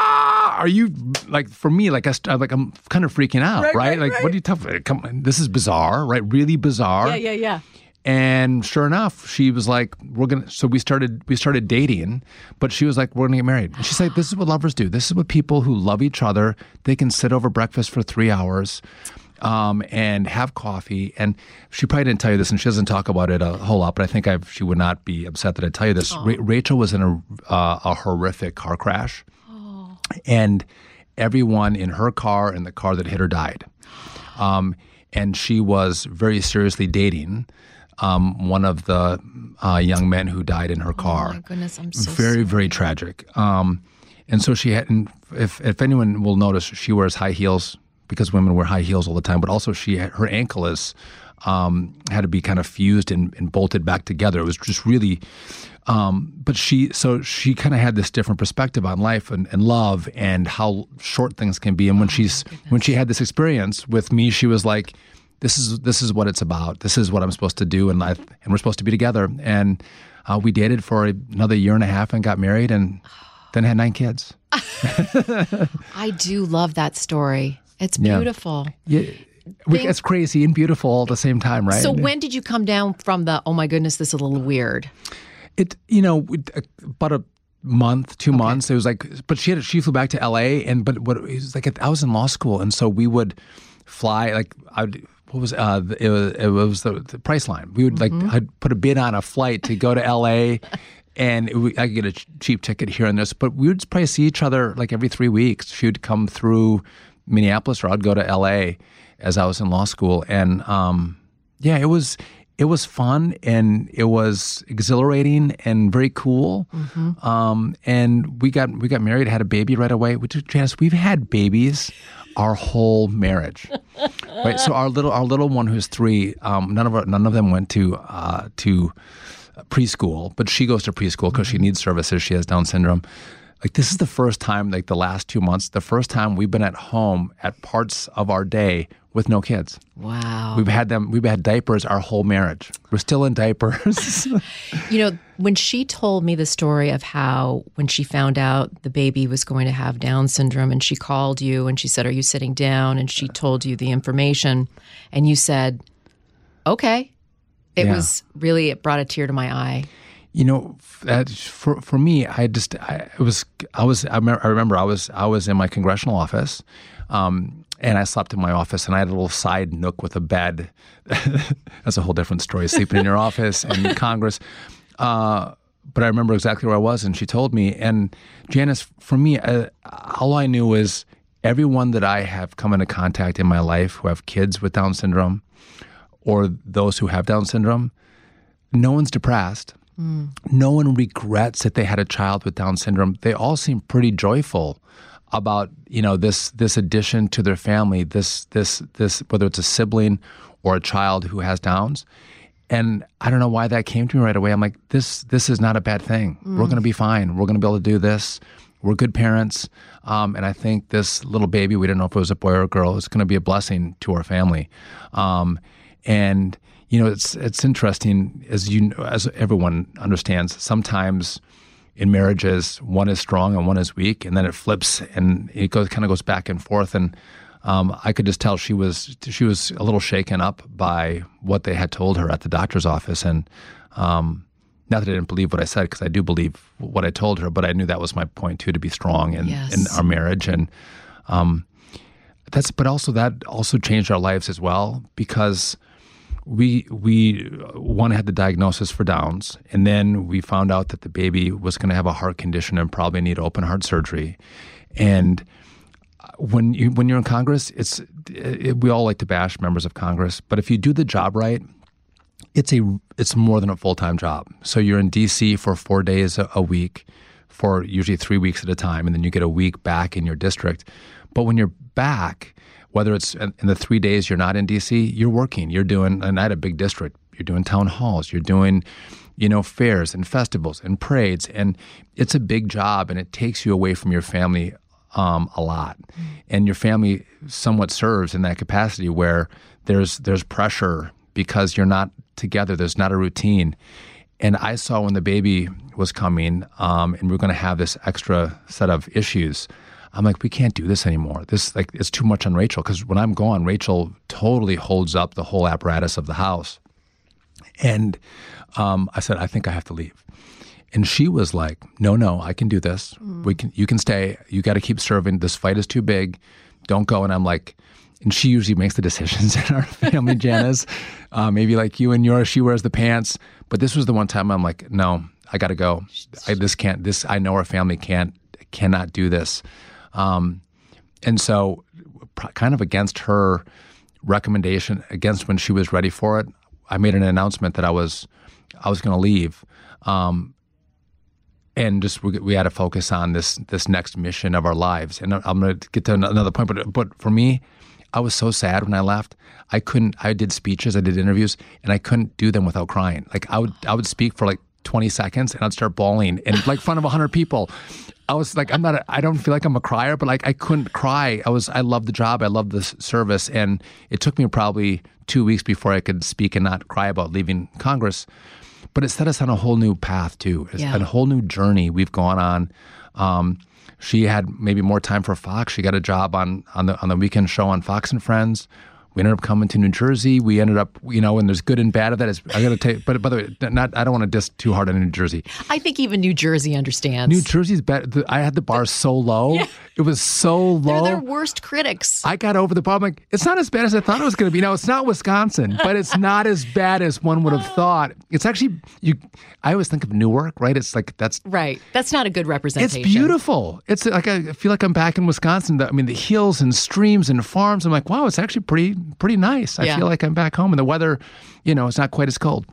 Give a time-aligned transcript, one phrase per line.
[0.56, 0.94] are you
[1.28, 1.90] like for me?
[1.90, 4.00] Like I like I'm kind of freaking out, right?
[4.00, 4.58] like what do you tell?
[4.86, 6.24] Come, on, this is bizarre, right?
[6.26, 7.60] Really bizarre." Yeah, yeah, yeah.
[8.08, 11.28] And sure enough, she was like, "We're gonna." So we started.
[11.28, 12.22] We started dating,
[12.60, 14.76] but she was like, "We're gonna get married." And she's like, "This is what lovers
[14.76, 14.90] do.
[14.90, 16.56] This is what people who love each other.
[16.84, 18.84] They can sit over breakfast for three hours,
[19.42, 21.34] um, and have coffee." And
[21.72, 23.96] she probably didn't tell you this, and she doesn't talk about it a whole lot.
[23.96, 26.16] But I think I've, she would not be upset that I tell you this.
[26.16, 29.26] Ra- Rachel was in a uh, a horrific car crash,
[30.26, 30.66] and
[31.18, 33.64] everyone in her car and the car that hit her died
[34.38, 34.76] um,
[35.14, 37.48] and she was very seriously dating
[38.00, 39.20] um, one of the
[39.64, 41.30] uh, young men who died in her car.
[41.30, 43.26] Oh my goodness, I'm so very, very tragic.
[43.38, 43.82] Um,
[44.28, 48.34] and so she had, and if if anyone will notice, she wears high heels because
[48.34, 49.42] women wear high heels all the time.
[49.42, 50.94] But also, she her ankle is
[51.46, 54.40] um, had to be kind of fused and, and bolted back together.
[54.40, 55.20] It was just really.
[55.88, 59.62] Um, but she, so she kind of had this different perspective on life and, and
[59.62, 61.90] love and how short things can be.
[61.90, 64.94] And when she's when she had this experience with me, she was like,
[65.42, 66.80] "This is this is what it's about.
[66.80, 69.30] This is what I'm supposed to do in life, and we're supposed to be together."
[69.40, 69.84] And
[70.26, 73.00] uh, we dated for another year and a half and got married, and
[73.54, 74.34] then had nine kids.
[74.52, 77.60] I do love that story.
[77.80, 78.68] It's beautiful.
[78.88, 79.90] Yeah, thing?
[79.90, 81.82] It's crazy and beautiful all at the same time, right?
[81.82, 84.42] So when did you come down from the oh my goodness, this is a little
[84.42, 84.90] weird?
[85.58, 87.24] It, you know, uh, about a
[87.64, 88.70] month, two months.
[88.70, 90.64] It was like, but she had she flew back to L.A.
[90.66, 93.40] and but what it was like I was in law school, and so we would
[93.86, 95.06] fly like I would.
[95.32, 95.82] What was uh?
[96.00, 97.74] It was it was the, the Priceline.
[97.74, 100.60] We would like I'd put a bid on a flight to go to L.A.
[101.18, 104.06] And would- I could get a cheap ticket here and this, but we would probably
[104.06, 105.74] see each other like every three weeks.
[105.74, 106.84] She would come through
[107.28, 108.78] Minneapolis, or I'd go to L.A.
[109.20, 111.18] as I was in law school, and um,
[111.60, 112.18] yeah, it was
[112.58, 116.68] it was fun and it was exhilarating and very cool.
[117.22, 120.16] Um, and we got we got married, had a baby right away.
[120.16, 121.92] Which Janice, we've had babies
[122.38, 123.70] our whole marriage,
[124.46, 124.60] right?
[124.60, 127.52] So our little our little one who's three, um, none of our, none of them
[127.52, 128.92] went to uh, to
[129.70, 132.22] preschool, but she goes to preschool because she needs services.
[132.22, 133.02] She has Down syndrome.
[133.66, 136.52] Like this is the first time, like the last two months, the first time we've
[136.52, 139.80] been at home at parts of our day with no kids.
[139.96, 140.54] Wow.
[140.56, 141.10] We've had them.
[141.10, 142.70] We've had diapers our whole marriage.
[142.92, 144.28] We're still in diapers.
[144.92, 148.92] You know, when she told me the story of how when she found out the
[148.92, 152.12] baby was going to have Down syndrome and she called you and she said, Are
[152.12, 153.00] you sitting down?
[153.00, 154.68] And she told you the information
[155.12, 155.82] and you said,
[156.68, 157.12] Okay.
[157.76, 157.96] It Yeah.
[157.96, 159.86] was really, it brought a tear to my eye.
[160.36, 164.50] You know, that for for me, I just I was I was I, remember, I
[164.50, 166.62] remember I was I was in my congressional office.
[167.10, 170.16] Um, and I slept in my office, and I had a little side nook with
[170.16, 170.70] a bed.
[171.06, 172.68] That's a whole different story.
[172.68, 174.40] Sleeping in your office in Congress,
[174.98, 175.54] uh,
[175.94, 177.76] but I remember exactly where I was, and she told me.
[177.76, 178.16] And
[178.50, 179.68] Janice, for me, uh,
[180.20, 181.06] all I knew was
[181.44, 184.94] everyone that I have come into contact in my life who have kids with Down
[184.94, 185.42] syndrome,
[186.22, 187.92] or those who have Down syndrome,
[188.74, 189.74] no one's depressed.
[189.98, 193.18] No one regrets that they had a child with Down syndrome.
[193.22, 194.82] They all seem pretty joyful
[195.32, 198.04] about you know this this addition to their family.
[198.04, 200.20] This this this whether it's a sibling
[200.64, 202.06] or a child who has Downs.
[202.70, 204.52] And I don't know why that came to me right away.
[204.52, 206.38] I'm like, this this is not a bad thing.
[206.44, 207.36] We're going to be fine.
[207.36, 208.40] We're going to be able to do this.
[208.82, 209.70] We're good parents.
[210.04, 212.52] Um, and I think this little baby, we didn't know if it was a boy
[212.52, 214.70] or a girl, is going to be a blessing to our family.
[215.14, 215.60] Um,
[216.06, 216.58] and
[216.96, 220.62] you know, it's it's interesting as you as everyone understands.
[220.64, 221.42] Sometimes
[221.98, 225.72] in marriages, one is strong and one is weak, and then it flips and it
[225.72, 226.96] goes kind of goes back and forth.
[226.96, 227.14] And
[227.66, 231.66] um, I could just tell she was she was a little shaken up by what
[231.66, 233.50] they had told her at the doctor's office, and
[233.98, 234.46] um,
[234.90, 237.40] not that I didn't believe what I said because I do believe what I told
[237.40, 240.04] her, but I knew that was my point too to be strong in, in our
[240.04, 240.72] marriage and.
[241.28, 241.66] Um,
[242.52, 245.76] that's but also that also changed our lives as well because
[246.46, 251.02] we we uh, one had the diagnosis for Downs, and then we found out that
[251.02, 254.38] the baby was going to have a heart condition and probably need open heart surgery.
[254.96, 255.44] And
[256.20, 259.86] uh, when you when you're in Congress, it's it, we all like to bash members
[259.86, 261.62] of Congress, but if you do the job right,
[262.54, 262.82] it's a
[263.18, 264.48] it's more than a full time job.
[264.64, 265.56] So you're in D.C.
[265.56, 267.06] for four days a, a week,
[267.50, 270.26] for usually three weeks at a time, and then you get a week back in
[270.26, 270.88] your district.
[271.34, 272.55] But when you're back,
[272.96, 275.70] whether it's in the three days you're not in D.C., you're working.
[275.70, 277.18] You're doing, and I had a big district.
[277.34, 278.32] You're doing town halls.
[278.32, 278.86] You're doing,
[279.36, 281.78] you know, fairs and festivals and parades, and
[282.16, 284.74] it's a big job, and it takes you away from your family
[285.14, 285.98] um, a lot,
[286.48, 289.50] and your family somewhat serves in that capacity where
[289.88, 292.78] there's there's pressure because you're not together.
[292.78, 293.76] There's not a routine,
[294.40, 297.78] and I saw when the baby was coming, um, and we are going to have
[297.78, 299.68] this extra set of issues.
[300.16, 301.44] I'm like, we can't do this anymore.
[301.48, 305.34] This like it's too much on Rachel because when I'm gone, Rachel totally holds up
[305.34, 306.80] the whole apparatus of the house.
[307.84, 308.18] And
[308.78, 310.24] um, I said, I think I have to leave.
[310.94, 313.14] And she was like, No, no, I can do this.
[313.44, 313.72] We can.
[313.76, 314.38] You can stay.
[314.48, 315.40] You got to keep serving.
[315.40, 316.40] This fight is too big.
[316.88, 317.24] Don't go.
[317.26, 317.76] And I'm like,
[318.22, 320.86] and she usually makes the decisions in our family, Janice.
[321.34, 323.38] Uh, maybe like you and yours, she wears the pants.
[323.68, 326.06] But this was the one time I'm like, No, I got to go.
[326.48, 327.04] I, this can't.
[327.04, 328.34] This I know our family can't
[328.72, 329.64] cannot do this.
[330.16, 330.62] Um,
[331.24, 331.84] and so,
[332.54, 333.64] kind of against her
[334.24, 336.48] recommendation, against when she was ready for it,
[336.90, 338.28] I made an announcement that I was
[338.84, 339.64] I was going to leave.
[340.04, 340.54] Um,
[341.76, 345.22] and just we, we had to focus on this this next mission of our lives.
[345.22, 347.62] And I'm going to get to another point, but but for me,
[348.14, 349.36] I was so sad when I left.
[349.72, 350.16] I couldn't.
[350.24, 353.26] I did speeches, I did interviews, and I couldn't do them without crying.
[353.34, 356.56] Like I would I would speak for like 20 seconds, and I'd start bawling in
[356.66, 357.70] like front of 100 people.
[358.30, 358.96] I was like, I'm not.
[358.96, 361.42] A, I don't feel like I'm a crier, but like I couldn't cry.
[361.46, 361.68] I was.
[361.70, 362.42] I loved the job.
[362.42, 366.24] I loved the s- service, and it took me probably two weeks before I could
[366.24, 368.26] speak and not cry about leaving Congress
[368.94, 370.70] but it set us on a whole new path too.
[370.72, 370.96] It's Yeah.
[370.96, 372.72] a whole new journey we've gone on.
[373.16, 373.58] Um,
[374.00, 375.74] she had maybe more time for Fox.
[375.74, 378.70] She got a job on on the on the weekend show on Fox and Friends.
[379.16, 380.40] We ended up coming to New Jersey.
[380.40, 382.30] We ended up, you know, and there's good and bad of that.
[382.30, 384.50] Is I got to take, but by the way, not I don't want to diss
[384.50, 385.44] too hard on New Jersey.
[385.70, 387.34] I think even New Jersey understands.
[387.34, 388.24] New Jersey's better.
[388.30, 389.58] I had the bar so low.
[389.98, 390.80] It was so low.
[390.82, 392.24] They're their worst critics.
[392.26, 393.12] I got over the problem.
[393.12, 394.60] Like, it's not as bad as I thought it was going to be.
[394.60, 398.12] Now, it's not Wisconsin, but it's not as bad as one would have thought.
[398.30, 399.16] It's actually you.
[399.64, 400.76] I always think of Newark, right?
[400.76, 401.82] It's like that's right.
[401.94, 403.00] That's not a good representation.
[403.02, 403.82] it's beautiful.
[403.88, 405.82] It's like I feel like I'm back in Wisconsin.
[405.82, 407.86] I mean, the hills and streams and farms.
[407.86, 409.80] I'm like, wow, it's actually pretty pretty nice.
[409.80, 409.98] I Yeah.
[409.98, 411.20] feel like I'm back home, and the weather,
[411.64, 412.66] you know, it's not quite as cold.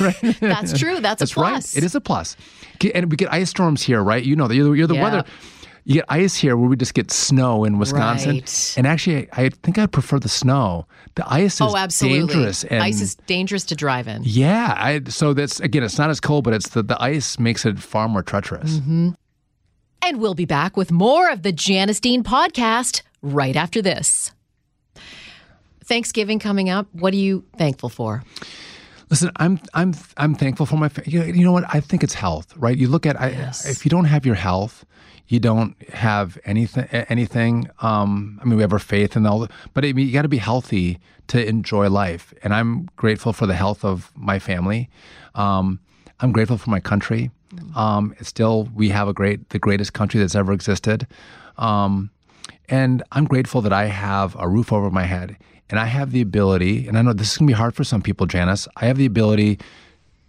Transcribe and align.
Right? 0.00 0.16
That's 0.40 0.78
true. 0.78 1.00
That's, 1.00 1.20
That's 1.20 1.32
a 1.32 1.34
plus. 1.34 1.74
right. 1.74 1.76
It 1.82 1.84
is 1.84 1.94
a 1.94 2.00
plus. 2.00 2.36
And 2.94 3.10
we 3.10 3.16
get 3.16 3.32
ice 3.32 3.50
storms 3.50 3.82
here, 3.82 4.02
right? 4.02 4.22
You 4.24 4.36
know, 4.36 4.50
you're, 4.50 4.64
the- 4.68 4.72
you're 4.72 4.86
the 4.86 4.94
Yeah. 4.94 5.02
weather. 5.02 5.24
You 5.84 5.94
get 5.94 6.04
ice 6.08 6.36
here 6.36 6.56
where 6.56 6.68
we 6.68 6.76
just 6.76 6.94
get 6.94 7.10
snow 7.10 7.64
in 7.64 7.76
Wisconsin. 7.78 8.36
Right. 8.36 8.74
And 8.76 8.86
actually, 8.86 9.28
I, 9.32 9.46
I 9.46 9.48
think 9.48 9.78
I'd 9.78 9.90
prefer 9.90 10.20
the 10.20 10.28
snow. 10.28 10.86
The 11.16 11.24
ice 11.28 11.54
is 11.54 11.60
Oh, 11.60 11.76
absolutely. 11.76 12.20
dangerous. 12.34 12.62
And 12.62 12.80
Ice 12.82 13.00
is 13.00 13.16
dangerous 13.26 13.64
to 13.64 13.74
drive 13.74 14.06
in. 14.06 14.22
yeah, 14.24 14.74
I, 14.78 15.00
so 15.08 15.34
that's 15.34 15.58
again, 15.58 15.82
it's 15.82 15.98
not 15.98 16.08
as 16.08 16.20
cold, 16.20 16.44
but 16.44 16.54
it's 16.54 16.68
the, 16.68 16.84
the 16.84 17.02
ice 17.02 17.36
makes 17.40 17.66
it 17.66 17.80
far 17.80 18.08
more 18.08 18.22
treacherous. 18.22 18.78
Mm-hmm. 18.78 19.10
And 20.02 20.20
we'll 20.20 20.34
be 20.34 20.44
back 20.44 20.76
with 20.76 20.92
more 20.92 21.30
of 21.30 21.42
the 21.42 21.50
Janice 21.52 21.98
Dean 21.98 22.22
podcast 22.22 23.02
right 23.20 23.56
after 23.56 23.82
this. 23.82 24.30
Thanksgiving 25.92 26.38
coming 26.38 26.70
up. 26.70 26.86
What 26.92 27.12
are 27.12 27.18
you 27.18 27.44
thankful 27.58 27.90
for? 27.90 28.22
Listen, 29.10 29.30
I'm 29.36 29.60
I'm 29.74 29.92
I'm 30.16 30.34
thankful 30.34 30.64
for 30.64 30.76
my. 30.78 30.90
You 31.04 31.44
know 31.44 31.52
what? 31.52 31.64
I 31.68 31.80
think 31.80 32.02
it's 32.02 32.14
health, 32.14 32.56
right? 32.56 32.78
You 32.78 32.88
look 32.88 33.04
at 33.04 33.20
I, 33.20 33.26
if 33.66 33.84
you 33.84 33.90
don't 33.90 34.06
have 34.06 34.24
your 34.24 34.34
health, 34.34 34.86
you 35.28 35.38
don't 35.38 35.76
have 35.90 36.38
anything. 36.46 36.84
Anything. 37.10 37.68
Um, 37.80 38.40
I 38.40 38.46
mean, 38.46 38.56
we 38.56 38.62
have 38.62 38.72
our 38.72 38.78
faith 38.78 39.16
and 39.16 39.26
all, 39.26 39.40
the- 39.40 39.50
but 39.74 39.84
I 39.84 39.92
mean, 39.92 40.06
you 40.06 40.14
got 40.14 40.22
to 40.22 40.28
be 40.30 40.38
healthy 40.38 40.98
to 41.26 41.46
enjoy 41.46 41.90
life. 41.90 42.32
And 42.42 42.54
I'm 42.54 42.88
grateful 42.96 43.34
for 43.34 43.46
the 43.46 43.54
health 43.54 43.84
of 43.84 44.10
my 44.16 44.38
family. 44.38 44.88
Um, 45.34 45.78
I'm 46.20 46.32
grateful 46.32 46.56
for 46.56 46.70
my 46.70 46.80
country. 46.80 47.30
Um, 47.76 48.14
it's 48.18 48.30
still, 48.30 48.70
we 48.74 48.88
have 48.88 49.08
a 49.08 49.12
great, 49.12 49.50
the 49.50 49.58
greatest 49.58 49.92
country 49.92 50.20
that's 50.20 50.34
ever 50.34 50.54
existed. 50.54 51.06
Um, 51.58 52.10
and 52.70 53.02
I'm 53.12 53.26
grateful 53.26 53.60
that 53.60 53.74
I 53.74 53.86
have 53.88 54.34
a 54.38 54.48
roof 54.48 54.72
over 54.72 54.90
my 54.90 55.04
head 55.04 55.36
and 55.72 55.80
I 55.80 55.86
have 55.86 56.12
the 56.12 56.20
ability, 56.20 56.86
and 56.86 56.98
I 56.98 57.02
know 57.02 57.14
this 57.14 57.32
is 57.32 57.38
gonna 57.38 57.46
be 57.46 57.54
hard 57.54 57.74
for 57.74 57.82
some 57.82 58.02
people, 58.02 58.26
Janice. 58.26 58.68
I 58.76 58.84
have 58.86 58.98
the 58.98 59.06
ability 59.06 59.58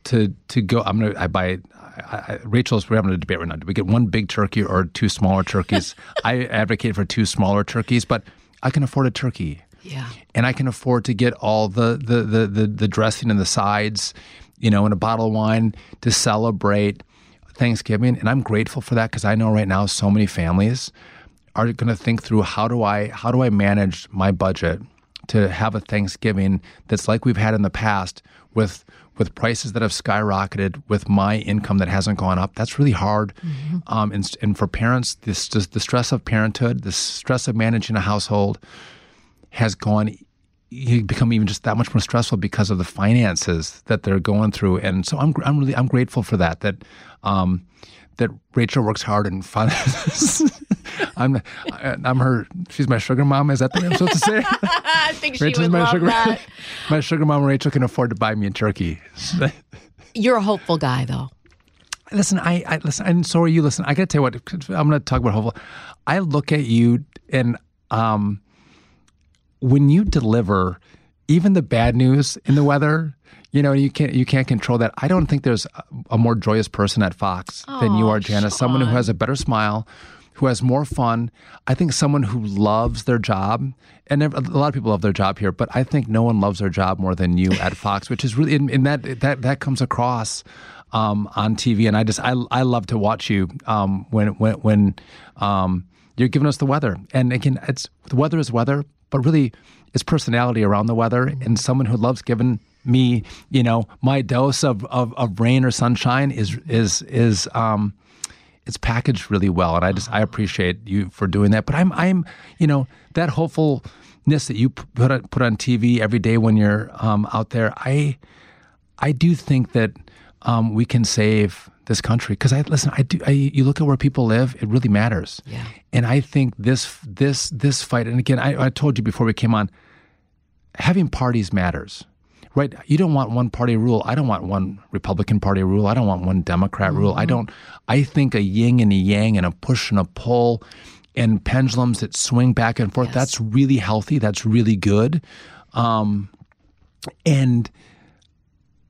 to 0.05 0.33
to 0.47 0.61
go. 0.61 0.81
I'm 0.85 0.99
gonna. 0.99 1.19
I 1.19 1.27
buy. 1.27 1.57
I, 1.75 2.15
I, 2.15 2.39
Rachel's. 2.45 2.89
We're 2.89 2.95
having 2.95 3.11
a 3.11 3.17
debate 3.17 3.39
right 3.39 3.47
now. 3.49 3.57
Do 3.57 3.67
we 3.67 3.73
get 3.73 3.85
one 3.85 4.05
big 4.05 4.29
turkey 4.29 4.63
or 4.63 4.85
two 4.85 5.09
smaller 5.09 5.43
turkeys? 5.43 5.95
I 6.23 6.45
advocate 6.45 6.95
for 6.95 7.03
two 7.03 7.25
smaller 7.25 7.65
turkeys, 7.65 8.05
but 8.05 8.23
I 8.63 8.69
can 8.69 8.83
afford 8.83 9.05
a 9.05 9.11
turkey. 9.11 9.61
Yeah. 9.81 10.07
and 10.33 10.45
I 10.45 10.53
can 10.53 10.69
afford 10.69 11.03
to 11.05 11.13
get 11.13 11.33
all 11.33 11.67
the 11.67 11.99
the 12.01 12.23
the 12.23 12.47
the, 12.47 12.67
the 12.67 12.87
dressing 12.87 13.29
and 13.29 13.37
the 13.37 13.45
sides, 13.45 14.13
you 14.59 14.69
know, 14.69 14.85
and 14.85 14.93
a 14.93 14.95
bottle 14.95 15.27
of 15.27 15.33
wine 15.33 15.75
to 15.99 16.09
celebrate 16.09 17.03
Thanksgiving. 17.55 18.17
And 18.17 18.29
I'm 18.29 18.43
grateful 18.43 18.81
for 18.81 18.95
that 18.95 19.11
because 19.11 19.25
I 19.25 19.35
know 19.35 19.51
right 19.51 19.67
now 19.67 19.87
so 19.87 20.09
many 20.09 20.25
families 20.25 20.89
are 21.57 21.73
going 21.73 21.89
to 21.89 21.97
think 21.97 22.23
through 22.23 22.43
how 22.43 22.69
do 22.69 22.81
I 22.81 23.09
how 23.09 23.29
do 23.29 23.43
I 23.43 23.49
manage 23.49 24.07
my 24.09 24.31
budget 24.31 24.81
to 25.27 25.49
have 25.49 25.75
a 25.75 25.79
Thanksgiving 25.79 26.61
that's 26.87 27.07
like 27.07 27.25
we've 27.25 27.37
had 27.37 27.53
in 27.53 27.61
the 27.61 27.69
past 27.69 28.21
with 28.53 28.85
with 29.17 29.35
prices 29.35 29.73
that 29.73 29.83
have 29.83 29.91
skyrocketed 29.91 30.81
with 30.87 31.07
my 31.07 31.37
income 31.37 31.77
that 31.77 31.87
hasn't 31.87 32.17
gone 32.17 32.39
up. 32.39 32.55
That's 32.55 32.79
really 32.79 32.91
hard. 32.91 33.31
Um, 33.85 34.11
and, 34.11 34.27
and 34.41 34.57
for 34.57 34.65
parents, 34.65 35.13
this, 35.21 35.47
this 35.49 35.67
the 35.67 35.79
stress 35.79 36.11
of 36.11 36.25
parenthood, 36.25 36.81
the 36.81 36.91
stress 36.91 37.47
of 37.47 37.55
managing 37.55 37.95
a 37.95 37.99
household 37.99 38.57
has 39.51 39.75
gone 39.75 40.17
become 41.05 41.31
even 41.31 41.45
just 41.45 41.61
that 41.63 41.77
much 41.77 41.93
more 41.93 42.01
stressful 42.01 42.39
because 42.39 42.71
of 42.71 42.79
the 42.79 42.83
finances 42.83 43.83
that 43.85 44.01
they're 44.01 44.19
going 44.19 44.51
through 44.51 44.77
and 44.77 45.05
so 45.05 45.19
i'm 45.19 45.31
i'm 45.45 45.59
really 45.59 45.75
i'm 45.75 45.85
grateful 45.85 46.23
for 46.23 46.35
that 46.35 46.61
that 46.61 46.77
um 47.21 47.63
that 48.17 48.29
Rachel 48.55 48.83
works 48.83 49.01
hard 49.01 49.27
and 49.27 49.45
fun. 49.45 49.69
I'm 51.17 51.41
I'm 51.75 52.19
her. 52.19 52.47
She's 52.69 52.87
my 52.87 52.97
sugar 52.97 53.25
mom. 53.25 53.49
Is 53.49 53.59
that 53.59 53.71
the 53.73 53.85
I'm 53.85 53.93
supposed 53.93 54.13
to 54.13 54.19
say? 54.19 54.43
I 54.63 55.11
think 55.15 55.35
she 55.37 55.43
Rachel's 55.45 55.63
would 55.63 55.71
my 55.71 55.79
love 55.81 55.89
sugar. 55.91 56.05
that. 56.07 56.41
my 56.89 56.99
sugar 56.99 57.25
mom. 57.25 57.43
Rachel 57.43 57.71
can 57.71 57.83
afford 57.83 58.09
to 58.11 58.15
buy 58.15 58.35
me 58.35 58.47
a 58.47 58.51
turkey. 58.51 58.99
You're 60.13 60.37
a 60.37 60.41
hopeful 60.41 60.77
guy, 60.77 61.05
though. 61.05 61.29
Listen, 62.11 62.37
I, 62.39 62.63
I 62.67 62.77
listen, 62.83 63.05
and 63.07 63.25
so 63.25 63.41
are 63.41 63.47
you. 63.47 63.61
Listen, 63.61 63.85
I 63.85 63.93
got 63.93 64.03
to 64.03 64.05
tell 64.07 64.19
you 64.19 64.23
what. 64.23 64.35
I'm 64.69 64.87
going 64.89 64.91
to 64.91 64.99
talk 64.99 65.21
about 65.21 65.33
hopeful. 65.33 65.55
I 66.05 66.19
look 66.19 66.51
at 66.51 66.65
you, 66.65 67.05
and 67.29 67.57
um, 67.89 68.41
when 69.61 69.89
you 69.89 70.03
deliver, 70.03 70.79
even 71.27 71.53
the 71.53 71.61
bad 71.63 71.95
news 71.95 72.37
in 72.45 72.55
the 72.55 72.63
weather, 72.63 73.15
you 73.51 73.63
know, 73.63 73.71
you 73.71 73.89
can't 73.89 74.13
you 74.13 74.25
can't 74.25 74.47
control 74.47 74.77
that. 74.79 74.93
I 74.97 75.07
don't 75.07 75.25
think 75.27 75.43
there's 75.43 75.65
a, 75.75 75.83
a 76.11 76.17
more 76.17 76.35
joyous 76.35 76.67
person 76.67 77.01
at 77.01 77.13
Fox 77.15 77.63
than 77.79 77.95
you 77.95 78.09
are, 78.09 78.19
Janice. 78.19 78.55
Someone 78.55 78.81
who 78.81 78.87
has 78.87 79.09
a 79.09 79.13
better 79.13 79.35
smile, 79.35 79.87
who 80.35 80.47
has 80.47 80.61
more 80.61 80.85
fun. 80.85 81.31
I 81.67 81.73
think 81.73 81.93
someone 81.93 82.23
who 82.23 82.39
loves 82.39 83.03
their 83.03 83.19
job, 83.19 83.73
and 84.07 84.23
a 84.23 84.29
lot 84.41 84.69
of 84.69 84.73
people 84.73 84.91
love 84.91 85.01
their 85.01 85.13
job 85.13 85.39
here, 85.39 85.51
but 85.51 85.69
I 85.75 85.83
think 85.83 86.07
no 86.07 86.23
one 86.23 86.39
loves 86.39 86.59
their 86.59 86.69
job 86.69 86.99
more 86.99 87.15
than 87.15 87.37
you 87.37 87.51
at 87.53 87.75
Fox, 87.75 88.09
which 88.09 88.23
is 88.23 88.37
really, 88.37 88.55
and 88.55 88.69
and 88.69 88.85
that 88.85 89.19
that 89.21 89.41
that 89.41 89.59
comes 89.59 89.81
across 89.81 90.43
um, 90.91 91.29
on 91.35 91.55
TV. 91.55 91.87
And 91.87 91.97
I 91.97 92.03
just 92.03 92.19
I 92.19 92.33
I 92.51 92.63
love 92.63 92.87
to 92.87 92.97
watch 92.97 93.29
you 93.29 93.49
um, 93.65 94.05
when 94.11 94.29
when 94.39 94.55
when 94.55 94.95
um, 95.37 95.85
you're 96.17 96.27
giving 96.27 96.47
us 96.47 96.57
the 96.57 96.65
weather. 96.65 96.97
And 97.13 97.33
again, 97.33 97.59
it's 97.67 97.87
the 98.09 98.15
weather 98.15 98.39
is 98.39 98.51
weather, 98.51 98.83
but 99.09 99.19
really 99.19 99.53
it's 99.93 100.03
personality 100.03 100.63
around 100.63 100.87
the 100.87 100.95
weather, 100.95 101.27
and 101.27 101.59
someone 101.59 101.85
who 101.85 101.97
loves 101.97 102.21
giving 102.21 102.59
me, 102.85 103.23
you 103.49 103.63
know, 103.63 103.87
my 104.01 104.21
dose 104.21 104.63
of, 104.63 104.83
of, 104.85 105.13
of 105.15 105.39
rain 105.39 105.63
or 105.63 105.71
sunshine 105.71 106.31
is 106.31 106.57
is 106.67 107.01
is 107.03 107.47
um, 107.53 107.93
it's 108.65 108.77
packaged 108.77 109.29
really 109.29 109.49
well, 109.49 109.75
and 109.75 109.85
I 109.85 109.91
just 109.91 110.11
I 110.11 110.21
appreciate 110.21 110.87
you 110.87 111.09
for 111.09 111.27
doing 111.27 111.51
that. 111.51 111.65
But 111.65 111.75
I'm 111.75 111.91
I'm 111.93 112.25
you 112.59 112.67
know 112.67 112.87
that 113.13 113.29
hopefulness 113.29 114.47
that 114.47 114.55
you 114.55 114.69
put 114.69 115.11
on, 115.11 115.27
put 115.27 115.41
on 115.41 115.57
TV 115.57 115.99
every 115.99 116.19
day 116.19 116.37
when 116.37 116.57
you're 116.57 116.89
um, 116.93 117.27
out 117.33 117.49
there. 117.49 117.73
I 117.77 118.17
I 118.99 119.11
do 119.11 119.35
think 119.35 119.73
that 119.73 119.91
um, 120.43 120.73
we 120.73 120.85
can 120.85 121.03
save 121.03 121.69
this 121.85 122.01
country 122.01 122.33
because 122.33 122.53
I 122.53 122.61
listen. 122.61 122.91
I 122.97 123.03
do. 123.03 123.19
I, 123.25 123.31
you 123.31 123.63
look 123.63 123.81
at 123.81 123.87
where 123.87 123.97
people 123.97 124.25
live; 124.25 124.55
it 124.61 124.67
really 124.67 124.89
matters. 124.89 125.41
Yeah. 125.45 125.65
And 125.91 126.05
I 126.05 126.21
think 126.21 126.53
this 126.57 126.97
this 127.05 127.49
this 127.49 127.81
fight. 127.81 128.07
And 128.07 128.19
again, 128.19 128.39
I, 128.39 128.65
I 128.65 128.69
told 128.69 128.97
you 128.97 129.03
before 129.03 129.25
we 129.25 129.33
came 129.33 129.53
on, 129.53 129.69
having 130.75 131.07
parties 131.09 131.51
matters. 131.51 132.05
Right? 132.55 132.73
You 132.85 132.97
don't 132.97 133.13
want 133.15 133.31
one 133.31 133.49
party 133.49 133.75
rule. 133.77 134.03
I 134.05 134.13
don't 134.13 134.27
want 134.27 134.43
one 134.43 134.79
Republican 134.91 135.39
Party 135.39 135.63
rule. 135.63 135.87
I 135.87 135.95
don't 135.95 136.05
want 136.05 136.23
one 136.23 136.41
Democrat 136.41 136.93
rule. 136.93 137.15
I 137.15 137.25
don't. 137.25 137.49
I 137.87 138.03
think 138.03 138.35
a 138.35 138.41
yin 138.41 138.79
and 138.79 138.91
a 138.91 138.95
yang 138.95 139.37
and 139.37 139.45
a 139.45 139.51
push 139.51 139.89
and 139.89 139.99
a 139.99 140.05
pull 140.05 140.61
and 141.15 141.43
pendulums 141.43 142.01
that 142.01 142.15
swing 142.15 142.53
back 142.53 142.79
and 142.79 142.93
forth. 142.93 143.11
That's 143.11 143.41
really 143.41 143.77
healthy. 143.77 144.19
That's 144.19 144.45
really 144.45 144.75
good. 144.75 145.21
Um, 145.73 146.29
and 147.25 147.69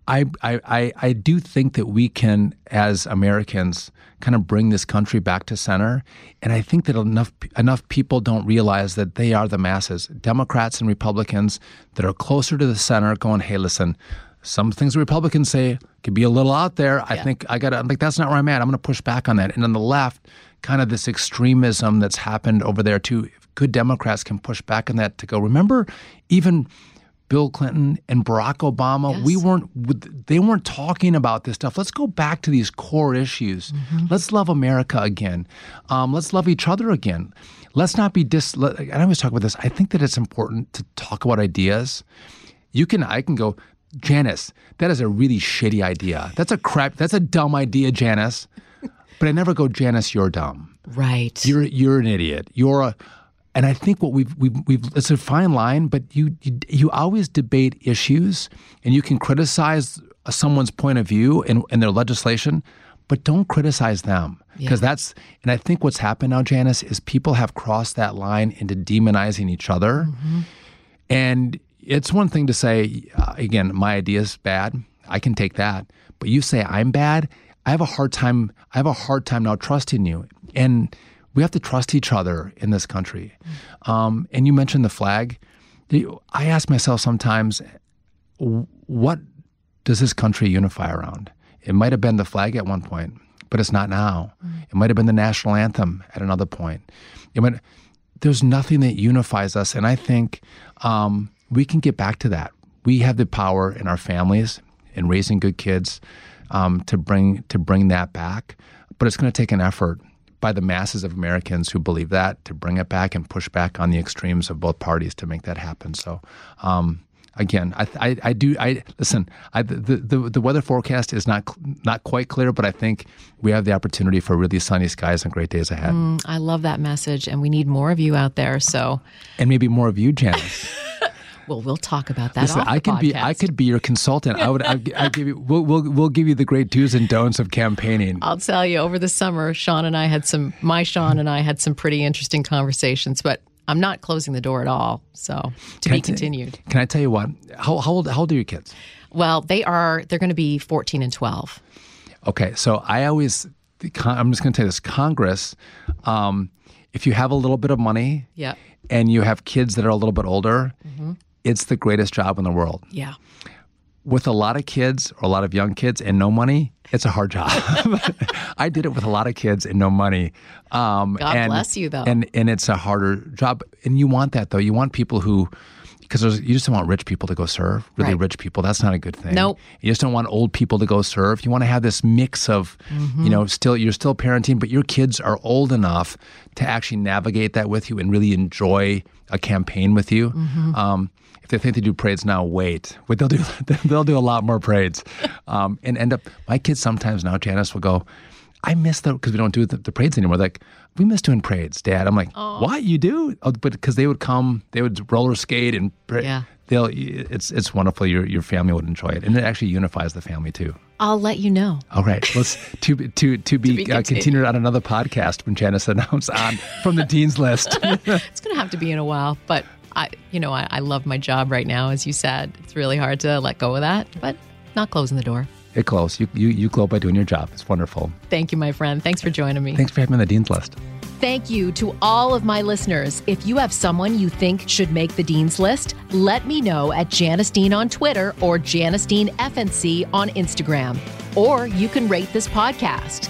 I, 0.08 0.26
I, 0.42 0.60
I, 0.66 0.94
I 1.02 1.14
do 1.14 1.40
think 1.40 1.76
that 1.76 1.88
we 1.88 2.10
can, 2.10 2.56
as 2.68 3.06
Americans, 3.06 3.92
kind 4.20 4.36
of 4.36 4.48
bring 4.48 4.70
this 4.70 4.86
country 4.86 5.20
back 5.20 5.46
to 5.46 5.58
center. 5.58 6.04
And 6.42 6.52
I 6.52 6.62
think 6.62 6.86
that 6.86 6.96
enough 6.96 7.32
enough 7.58 7.88
people 7.90 8.20
don't 8.20 8.46
realize 8.46 8.96
that 8.96 9.16
they 9.16 9.34
are 9.34 9.48
the 9.48 9.58
masses, 9.58 10.08
Democrats 10.08 10.80
and 10.80 10.88
Republicans, 10.88 11.60
that 11.96 12.06
are 12.06 12.14
closer 12.14 12.58
to 12.58 12.66
the 12.66 12.76
center, 12.76 13.16
going, 13.16 13.42
"Hey, 13.42 13.58
listen." 13.58 13.98
Some 14.46 14.74
things 14.74 14.94
the 14.94 15.00
Republicans 15.00 15.50
say 15.50 15.80
could 16.04 16.14
be 16.14 16.24
a 16.24 16.30
little 16.30 16.52
out 16.52 16.76
there. 16.76 17.02
I 17.10 17.16
think 17.16 17.46
I 17.48 17.58
got 17.58 17.70
to, 17.70 17.78
I'm 17.78 17.88
like, 17.88 18.00
that's 18.00 18.20
not 18.20 18.28
where 18.28 18.38
I'm 18.38 18.50
at. 18.50 18.62
I'm 18.62 18.68
going 18.68 18.74
to 18.74 18.78
push 18.78 19.00
back 19.00 19.30
on 19.30 19.38
that. 19.38 19.56
And 19.56 19.64
on 19.64 19.72
the 19.72 19.80
left, 19.80 20.28
kind 20.62 20.82
of 20.82 20.90
this 20.90 21.08
extremism 21.08 22.02
that's 22.02 22.18
happened 22.18 22.62
over 22.62 22.84
there 22.84 23.00
too. 23.00 23.30
Good 23.56 23.72
Democrats 23.72 24.22
can 24.22 24.40
push 24.40 24.62
back 24.62 24.90
on 24.90 24.98
that 24.98 25.18
to 25.20 25.26
go, 25.26 25.40
remember, 25.40 25.88
even 26.28 26.68
Bill 27.34 27.50
Clinton 27.50 27.98
and 28.08 28.24
Barack 28.24 28.58
Obama, 28.58 29.20
we 29.24 29.36
weren't 29.36 29.68
they 30.28 30.38
weren't 30.38 30.66
talking 30.66 31.16
about 31.16 31.46
this 31.46 31.56
stuff. 31.56 31.80
Let's 31.80 31.90
go 31.90 32.06
back 32.06 32.44
to 32.44 32.52
these 32.52 32.70
core 32.70 33.16
issues. 33.16 33.74
Let's 34.08 34.32
love 34.32 34.50
America 34.50 35.00
again. 35.00 35.48
Um, 35.90 36.14
let's 36.14 36.32
love 36.32 36.48
each 36.48 36.68
other 36.68 36.92
again. 36.92 37.34
Let's 37.74 37.98
not 37.98 38.14
be 38.14 38.24
dis. 38.24 38.56
Let, 38.56 38.80
I 38.80 39.02
always 39.02 39.18
talk 39.18 39.32
about 39.32 39.42
this. 39.42 39.56
I 39.56 39.70
think 39.70 39.90
that 39.94 40.04
it's 40.04 40.16
important 40.16 40.72
to 40.74 40.86
talk 40.96 41.26
about 41.26 41.40
ideas. 41.40 42.04
You 42.72 42.86
can 42.86 43.02
I 43.02 43.24
can 43.24 43.34
go, 43.34 43.56
Janice. 43.98 44.54
That 44.78 44.92
is 44.92 45.02
a 45.02 45.08
really 45.08 45.40
shitty 45.40 45.82
idea. 45.82 46.32
That's 46.36 46.52
a 46.52 46.58
crap. 46.60 46.98
That's 46.98 47.16
a 47.16 47.20
dumb 47.20 47.56
idea, 47.56 47.92
Janice. 47.92 48.48
But 49.18 49.28
I 49.28 49.32
never 49.32 49.56
go, 49.56 49.68
Janice. 49.68 50.14
You're 50.14 50.30
dumb. 50.30 50.78
Right. 50.86 51.44
You're 51.44 51.64
you're 51.64 52.00
an 52.00 52.06
idiot. 52.06 52.50
You're 52.54 52.82
a 52.82 52.96
and 53.56 53.66
I 53.66 53.74
think 53.74 54.02
what 54.02 54.12
we've, 54.14 54.36
we've, 54.38 54.56
we've 54.68 54.84
it's 54.96 55.12
a 55.12 55.18
fine 55.18 55.54
line, 55.54 55.88
but 55.88 56.04
you, 56.16 56.36
you, 56.42 56.60
you 56.68 56.90
always 56.92 57.28
debate 57.28 57.78
issues 57.82 58.50
and 58.84 58.94
you 58.94 59.02
can 59.02 59.20
criticize 59.20 60.02
someone's 60.30 60.72
point 60.72 60.98
of 60.98 61.08
view 61.08 61.44
and, 61.44 61.64
and 61.70 61.82
their 61.84 61.92
legislation, 61.92 62.64
but 63.08 63.24
don't 63.24 63.48
criticize 63.48 64.04
them 64.04 64.42
because 64.58 64.82
Yeah. 64.82 64.88
that's, 64.90 65.14
and 65.44 65.52
I 65.52 65.58
think 65.58 65.84
what's 65.84 65.98
happened 65.98 66.32
now, 66.32 66.42
Janice, 66.44 66.82
is 66.84 67.00
people 67.00 67.34
have 67.36 67.54
crossed 67.54 67.96
that 67.98 68.16
line 68.16 68.52
into 68.58 68.76
demonizing 68.76 69.50
each 69.52 69.70
other. 69.70 70.08
And 71.10 71.60
it's 71.82 72.14
one 72.14 72.30
thing 72.30 72.48
to 72.48 72.54
say, 72.54 73.04
uh, 73.16 73.34
again, 73.38 73.72
my 73.76 73.96
idea 73.96 74.22
is 74.22 74.38
bad. 74.38 74.82
I 75.08 75.20
can 75.20 75.34
take 75.36 75.56
that. 75.56 75.86
But 76.20 76.30
you 76.30 76.42
say 76.42 76.64
I'm 76.64 76.92
bad. 76.92 77.28
I 77.66 77.72
have 77.72 77.82
a 77.82 77.86
hard 77.86 78.12
time. 78.14 78.52
I 78.74 78.78
have 78.78 78.86
a 78.86 78.94
hard 78.94 79.26
time 79.26 79.44
now 79.44 79.56
trusting 79.56 80.06
you. 80.06 80.26
And 80.56 80.96
we 81.34 81.42
have 81.42 81.52
to 81.52 81.60
trust 81.60 81.96
each 81.96 82.12
other 82.12 82.54
in 82.58 82.70
this 82.70 82.86
country. 82.86 83.34
Um, 83.84 84.28
and 84.32 84.46
you 84.46 84.54
mentioned 84.54 84.86
the 84.86 84.90
flag. 84.90 85.40
I 86.32 86.46
ask 86.46 86.70
myself 86.70 87.02
sometimes, 87.02 87.62
what 88.38 89.20
does 89.84 90.00
this 90.00 90.14
country 90.14 90.50
unify 90.50 90.92
around? 90.92 91.32
It 91.62 91.74
might 91.74 91.92
have 91.92 92.02
been 92.02 92.18
the 92.18 92.26
flag 92.26 92.56
at 92.56 92.66
one 92.66 92.82
point, 92.82 93.14
but 93.50 93.60
it's 93.60 93.72
not 93.72 93.90
now. 93.90 94.34
It 94.70 94.76
might 94.76 94.90
have 94.90 94.96
been 94.96 95.06
the 95.06 95.14
national 95.14 95.56
anthem 95.56 96.04
at 96.16 96.22
another 96.22 96.46
point. 96.46 96.82
It 97.34 97.42
might, 97.42 97.60
there's 98.22 98.44
nothing 98.44 98.80
that 98.82 98.94
unifies 98.94 99.56
us, 99.56 99.76
and 99.76 99.86
I 99.86 99.96
think 99.96 100.42
um, 100.82 101.32
we 101.50 101.66
can 101.66 101.80
get 101.80 101.98
back 101.98 102.20
to 102.20 102.30
that. 102.30 102.52
We 102.86 103.00
have 103.00 103.18
the 103.18 103.26
power 103.26 103.72
in 103.72 103.88
our 103.88 103.98
families 103.98 104.62
in 104.94 105.08
raising 105.08 105.40
good 105.40 105.58
kids 105.58 106.02
um, 106.52 106.82
to 106.82 106.98
bring 106.98 107.44
to 107.50 107.58
bring 107.58 107.88
that 107.90 108.14
back, 108.14 108.58
but 108.98 109.08
it's 109.08 109.18
going 109.18 109.32
to 109.32 109.42
take 109.42 109.52
an 109.52 109.62
effort 109.62 110.00
by 110.44 110.52
the 110.52 110.60
masses 110.60 111.06
of 111.06 111.14
Americans 111.14 111.72
who 111.72 111.80
believe 111.80 112.10
that 112.10 112.44
to 112.44 112.54
bring 112.54 112.76
it 112.76 112.90
back 112.90 113.16
and 113.16 113.30
push 113.30 113.48
back 113.48 113.80
on 113.80 113.92
the 113.92 113.98
extremes 113.98 114.50
of 114.50 114.60
both 114.60 114.78
parties 114.78 115.16
to 115.16 115.26
make 115.26 115.44
that 115.44 115.58
happen. 115.58 115.94
So. 115.94 116.22
Um, 116.62 117.00
Again, 117.36 117.74
I, 117.76 117.88
I, 118.00 118.18
I 118.22 118.34
do. 118.34 118.56
I 118.60 118.84
listen. 119.00 119.28
I, 119.56 119.64
the, 119.64 119.98
the 119.98 120.30
the 120.30 120.40
weather 120.40 120.62
forecast 120.62 121.14
is 121.14 121.26
not 121.26 121.42
not 121.84 122.04
quite 122.04 122.28
clear, 122.28 122.52
but 122.52 122.64
I 122.64 122.70
think 122.70 123.08
we 123.42 123.50
have 123.50 123.66
the 123.66 123.72
opportunity 123.72 124.20
for 124.20 124.38
really 124.38 124.60
sunny 124.60 124.88
skies 124.88 125.24
and 125.24 125.34
great 125.34 125.50
days 125.50 125.72
ahead, 125.72 125.96
I 126.26 126.38
love 126.38 126.62
that 126.62 126.80
message, 126.80 127.28
and 127.28 127.42
we 127.42 127.50
need 127.50 127.66
more 127.66 127.90
of 127.90 128.00
you 128.00 128.16
out 128.16 128.36
there. 128.36 128.60
So, 128.60 129.02
and 129.40 129.50
maybe 129.50 129.68
more 129.68 129.88
of 129.88 129.98
you, 129.98 130.12
Janice. 130.12 130.72
well, 131.48 131.62
we'll 131.62 131.78
talk 131.78 132.10
about 132.10 132.34
that. 132.36 132.42
Listen, 132.44 132.62
I 132.62 132.80
could 132.80 133.00
be 133.00 133.16
I 133.16 133.34
could 133.34 133.56
be 133.56 133.66
your 133.66 133.80
consultant. 133.80 134.40
I 134.40 134.50
would 134.50 134.64
I, 134.64 134.80
I 134.96 135.10
give 135.10 135.28
you 135.28 135.38
we'll, 135.38 135.62
we'll 135.66 135.90
we'll 135.90 136.10
give 136.10 136.28
you 136.28 136.36
the 136.36 136.46
great 136.46 136.70
do's 136.70 136.94
and 136.96 137.08
don'ts 137.08 137.40
of 137.40 137.52
campaigning. 137.52 138.20
I'll 138.22 138.38
tell 138.38 138.66
you, 138.66 138.78
over 138.80 138.98
the 139.00 139.10
summer, 139.10 139.54
Sean 139.54 139.86
and 139.86 139.96
I 139.98 140.06
had 140.06 140.26
some, 140.26 140.54
my 140.62 140.84
Sean 140.84 141.20
and 141.20 141.30
I 141.30 141.40
had 141.42 141.60
some 141.60 141.76
pretty 141.76 142.04
interesting 142.04 142.44
conversations, 142.44 143.22
but 143.22 143.42
I'm 143.68 143.80
not 143.80 144.02
closing 144.02 144.34
the 144.34 144.42
door 144.42 144.62
at 144.62 144.68
all. 144.68 145.02
So 145.14 145.52
to 145.82 145.90
I 145.90 145.94
be 145.94 146.02
t- 146.02 146.12
continued. 146.12 146.60
Can 146.70 146.80
I 146.82 146.86
tell 146.86 147.02
you 147.02 147.10
what? 147.12 147.30
How, 147.58 147.78
how 147.80 147.92
old 147.92 148.08
how 148.08 148.22
old 148.22 148.32
are 148.32 148.36
your 148.36 148.44
kids? 148.44 148.74
Well, 149.12 149.42
they 149.42 149.64
are, 149.64 150.04
they're 150.10 150.18
going 150.20 150.30
to 150.30 150.36
be 150.36 150.58
14 150.58 151.04
and 151.04 151.14
12. 151.14 151.62
Okay, 152.26 152.54
so 152.56 152.78
I 152.88 153.06
always 153.06 153.46
I'm 154.06 154.32
just 154.32 154.42
going 154.42 154.54
to 154.54 154.58
tell 154.58 154.66
you 154.66 154.70
this: 154.70 154.80
Congress, 154.80 155.56
um, 156.06 156.50
if 156.94 157.06
you 157.06 157.14
have 157.14 157.32
a 157.32 157.36
little 157.36 157.58
bit 157.58 157.70
of 157.70 157.80
money, 157.80 158.26
Yeah. 158.36 158.54
and 158.90 159.12
you 159.12 159.22
have 159.22 159.44
kids 159.46 159.76
that 159.76 159.86
are 159.86 159.90
a 159.90 159.96
little 159.96 160.14
bit 160.14 160.26
older, 160.26 160.74
it's 161.44 161.66
the 161.66 161.76
greatest 161.76 162.14
job 162.14 162.38
in 162.38 162.44
the 162.44 162.52
world. 162.52 162.84
Yeah. 162.92 163.14
with 164.06 164.28
a 164.28 164.32
lot 164.34 164.58
of 164.58 164.66
kids 164.66 165.12
or 165.14 165.20
a 165.24 165.28
lot 165.28 165.44
of 165.46 165.54
young 165.54 165.74
kids 165.74 166.02
and 166.02 166.20
no 166.20 166.30
money, 166.30 166.74
it's 166.92 167.06
a 167.06 167.10
hard 167.10 167.32
job. 167.32 167.50
I 168.58 168.70
did 168.70 168.86
it 168.86 168.90
with 168.90 169.04
a 169.06 169.10
lot 169.10 169.28
of 169.28 169.36
kids 169.36 169.66
and 169.66 169.80
no 169.80 169.90
money. 169.90 170.34
Um, 170.72 171.16
God 171.16 171.36
and, 171.38 171.50
bless 171.50 171.78
you, 171.78 171.90
though. 171.90 172.04
And 172.06 172.30
and 172.34 172.50
it's 172.50 172.68
a 172.70 172.76
harder 172.76 173.16
job. 173.34 173.64
And 173.86 173.98
you 173.98 174.08
want 174.08 174.34
that 174.34 174.50
though. 174.50 174.58
You 174.58 174.74
want 174.74 174.94
people 174.94 175.22
who. 175.22 175.50
Because 176.02 176.40
you 176.42 176.54
just 176.54 176.68
don't 176.68 176.76
want 176.76 176.88
rich 176.88 177.06
people 177.06 177.26
to 177.28 177.34
go 177.34 177.48
serve. 177.48 177.90
Really 177.98 178.14
Right. 178.14 178.20
rich 178.22 178.38
people, 178.38 178.62
that's 178.62 178.84
not 178.84 178.94
a 178.94 179.00
good 179.00 179.16
thing. 179.16 179.34
Nope. 179.34 179.58
You 179.82 179.90
just 179.90 180.00
don't 180.02 180.14
want 180.14 180.28
old 180.28 180.54
people 180.54 180.78
to 180.78 180.86
go 180.86 181.02
serve. 181.02 181.44
You 181.44 181.50
want 181.50 181.64
to 181.64 181.66
have 181.66 181.82
this 181.82 182.04
mix 182.04 182.50
of, 182.50 182.78
Mm-hmm. 182.90 183.24
you 183.24 183.30
know, 183.32 183.48
still 183.48 183.76
you're 183.76 183.94
still 183.94 184.14
parenting, 184.14 184.60
but 184.60 184.70
your 184.70 184.84
kids 184.84 185.20
are 185.20 185.40
old 185.42 185.72
enough 185.72 186.16
to 186.56 186.68
actually 186.68 186.98
navigate 186.98 187.54
that 187.54 187.68
with 187.68 187.90
you 187.90 187.98
and 187.98 188.12
really 188.12 188.32
enjoy 188.34 189.02
a 189.32 189.40
campaign 189.40 189.96
with 189.96 190.12
you. 190.12 190.30
Mm-hmm. 190.32 190.76
Um, 190.76 191.10
if 191.44 191.50
they 191.50 191.58
think 191.58 191.76
they 191.76 191.82
do 191.82 191.94
parades 191.94 192.26
now, 192.26 192.44
wait. 192.44 192.98
But 193.08 193.20
they'll 193.20 193.28
do 193.28 193.38
they'll 193.86 194.04
do 194.04 194.18
a 194.18 194.20
lot 194.20 194.44
more 194.44 194.60
parades, 194.60 195.04
um, 195.48 195.78
and 195.84 195.98
end 195.98 196.14
up. 196.14 196.22
My 196.48 196.58
kids 196.58 196.80
sometimes 196.80 197.24
now, 197.24 197.38
Janice 197.38 197.74
will 197.74 197.82
go. 197.82 198.06
I 198.66 198.76
miss 198.76 199.02
the 199.02 199.14
because 199.14 199.34
we 199.34 199.38
don't 199.38 199.54
do 199.54 199.66
the, 199.66 199.76
the 199.76 199.92
parades 199.92 200.18
anymore. 200.18 200.38
Like 200.38 200.62
we 200.98 201.04
miss 201.04 201.22
doing 201.22 201.42
parades, 201.42 201.82
Dad. 201.82 202.08
I'm 202.08 202.16
like, 202.16 202.34
what 202.36 202.84
you 202.84 202.98
do? 202.98 203.36
Oh, 203.42 203.52
but 203.52 203.74
because 203.74 203.96
they 203.96 204.08
would 204.08 204.22
come, 204.22 204.64
they 204.72 204.82
would 204.82 205.12
roller 205.12 205.36
skate 205.36 205.76
and 205.76 205.92
pra- 206.08 206.24
Yeah. 206.24 206.44
they'll. 206.68 206.88
It's 206.90 207.52
it's 207.52 207.74
wonderful. 207.74 208.08
Your 208.08 208.26
your 208.26 208.42
family 208.42 208.72
would 208.72 208.88
enjoy 208.88 209.10
it, 209.10 209.26
and 209.26 209.38
it 209.38 209.44
actually 209.44 209.68
unifies 209.68 210.14
the 210.14 210.22
family 210.22 210.52
too. 210.54 210.74
I'll 211.02 211.20
let 211.20 211.40
you 211.40 211.52
know. 211.52 211.80
All 211.92 212.04
right, 212.06 212.24
let's 212.38 212.56
to 212.82 212.96
to 212.96 213.38
to 213.38 213.60
be, 213.60 213.76
be 213.84 213.84
uh, 213.92 213.98
continued. 213.98 214.06
continued 214.24 214.46
on 214.46 214.56
another 214.56 214.80
podcast 214.80 215.46
when 215.46 215.56
Janice 215.56 215.90
announced 215.90 216.30
on 216.30 216.56
from 216.84 216.96
the 216.96 217.04
dean's 217.04 217.38
list. 217.38 217.78
It's 217.84 218.40
going 218.40 218.56
to 218.56 218.62
have 218.62 218.70
to 218.70 218.78
be 218.78 218.94
in 218.94 218.98
a 219.00 219.04
while, 219.04 219.38
but 219.46 219.66
I, 219.96 220.10
you 220.32 220.40
know, 220.40 220.54
I, 220.54 220.68
I 220.70 220.80
love 220.80 221.06
my 221.06 221.18
job 221.18 221.52
right 221.52 221.68
now. 221.68 221.90
As 221.90 222.06
you 222.06 222.14
said, 222.14 222.52
it's 222.64 222.76
really 222.76 222.98
hard 222.98 223.20
to 223.22 223.40
let 223.40 223.58
go 223.58 223.76
of 223.76 223.82
that, 223.82 224.08
but 224.22 224.36
not 224.76 224.90
closing 224.90 225.18
the 225.18 225.24
door. 225.24 225.48
It 225.76 225.86
close. 225.86 226.20
You 226.20 226.28
you 226.34 226.50
you 226.50 226.70
glow 226.70 226.86
by 226.86 227.00
doing 227.00 227.16
your 227.16 227.24
job. 227.24 227.50
It's 227.52 227.68
wonderful. 227.68 228.12
Thank 228.30 228.52
you, 228.52 228.58
my 228.58 228.72
friend. 228.72 229.02
Thanks 229.02 229.22
for 229.22 229.30
joining 229.30 229.64
me. 229.64 229.76
Thanks 229.76 229.92
for 229.92 230.02
having 230.02 230.12
me 230.12 230.16
on 230.16 230.20
the 230.20 230.26
dean's 230.26 230.50
list. 230.50 230.76
Thank 231.24 231.50
you 231.50 231.72
to 231.74 231.96
all 232.02 232.36
of 232.36 232.44
my 232.44 232.62
listeners. 232.62 233.24
If 233.28 233.48
you 233.48 233.56
have 233.56 233.72
someone 233.72 234.20
you 234.20 234.28
think 234.28 234.68
should 234.68 234.92
make 234.92 235.16
the 235.16 235.24
Dean's 235.24 235.58
List, 235.58 235.96
let 236.12 236.46
me 236.46 236.60
know 236.60 236.92
at 236.92 237.08
Janice 237.08 237.50
Dean 237.50 237.72
on 237.72 237.88
Twitter 237.88 238.36
or 238.42 238.60
Janice 238.60 239.06
Dean 239.06 239.30
FNC 239.38 240.10
on 240.14 240.28
Instagram. 240.32 240.98
Or 241.38 241.66
you 241.66 241.88
can 241.88 242.10
rate 242.10 242.34
this 242.34 242.50
podcast. 242.50 243.30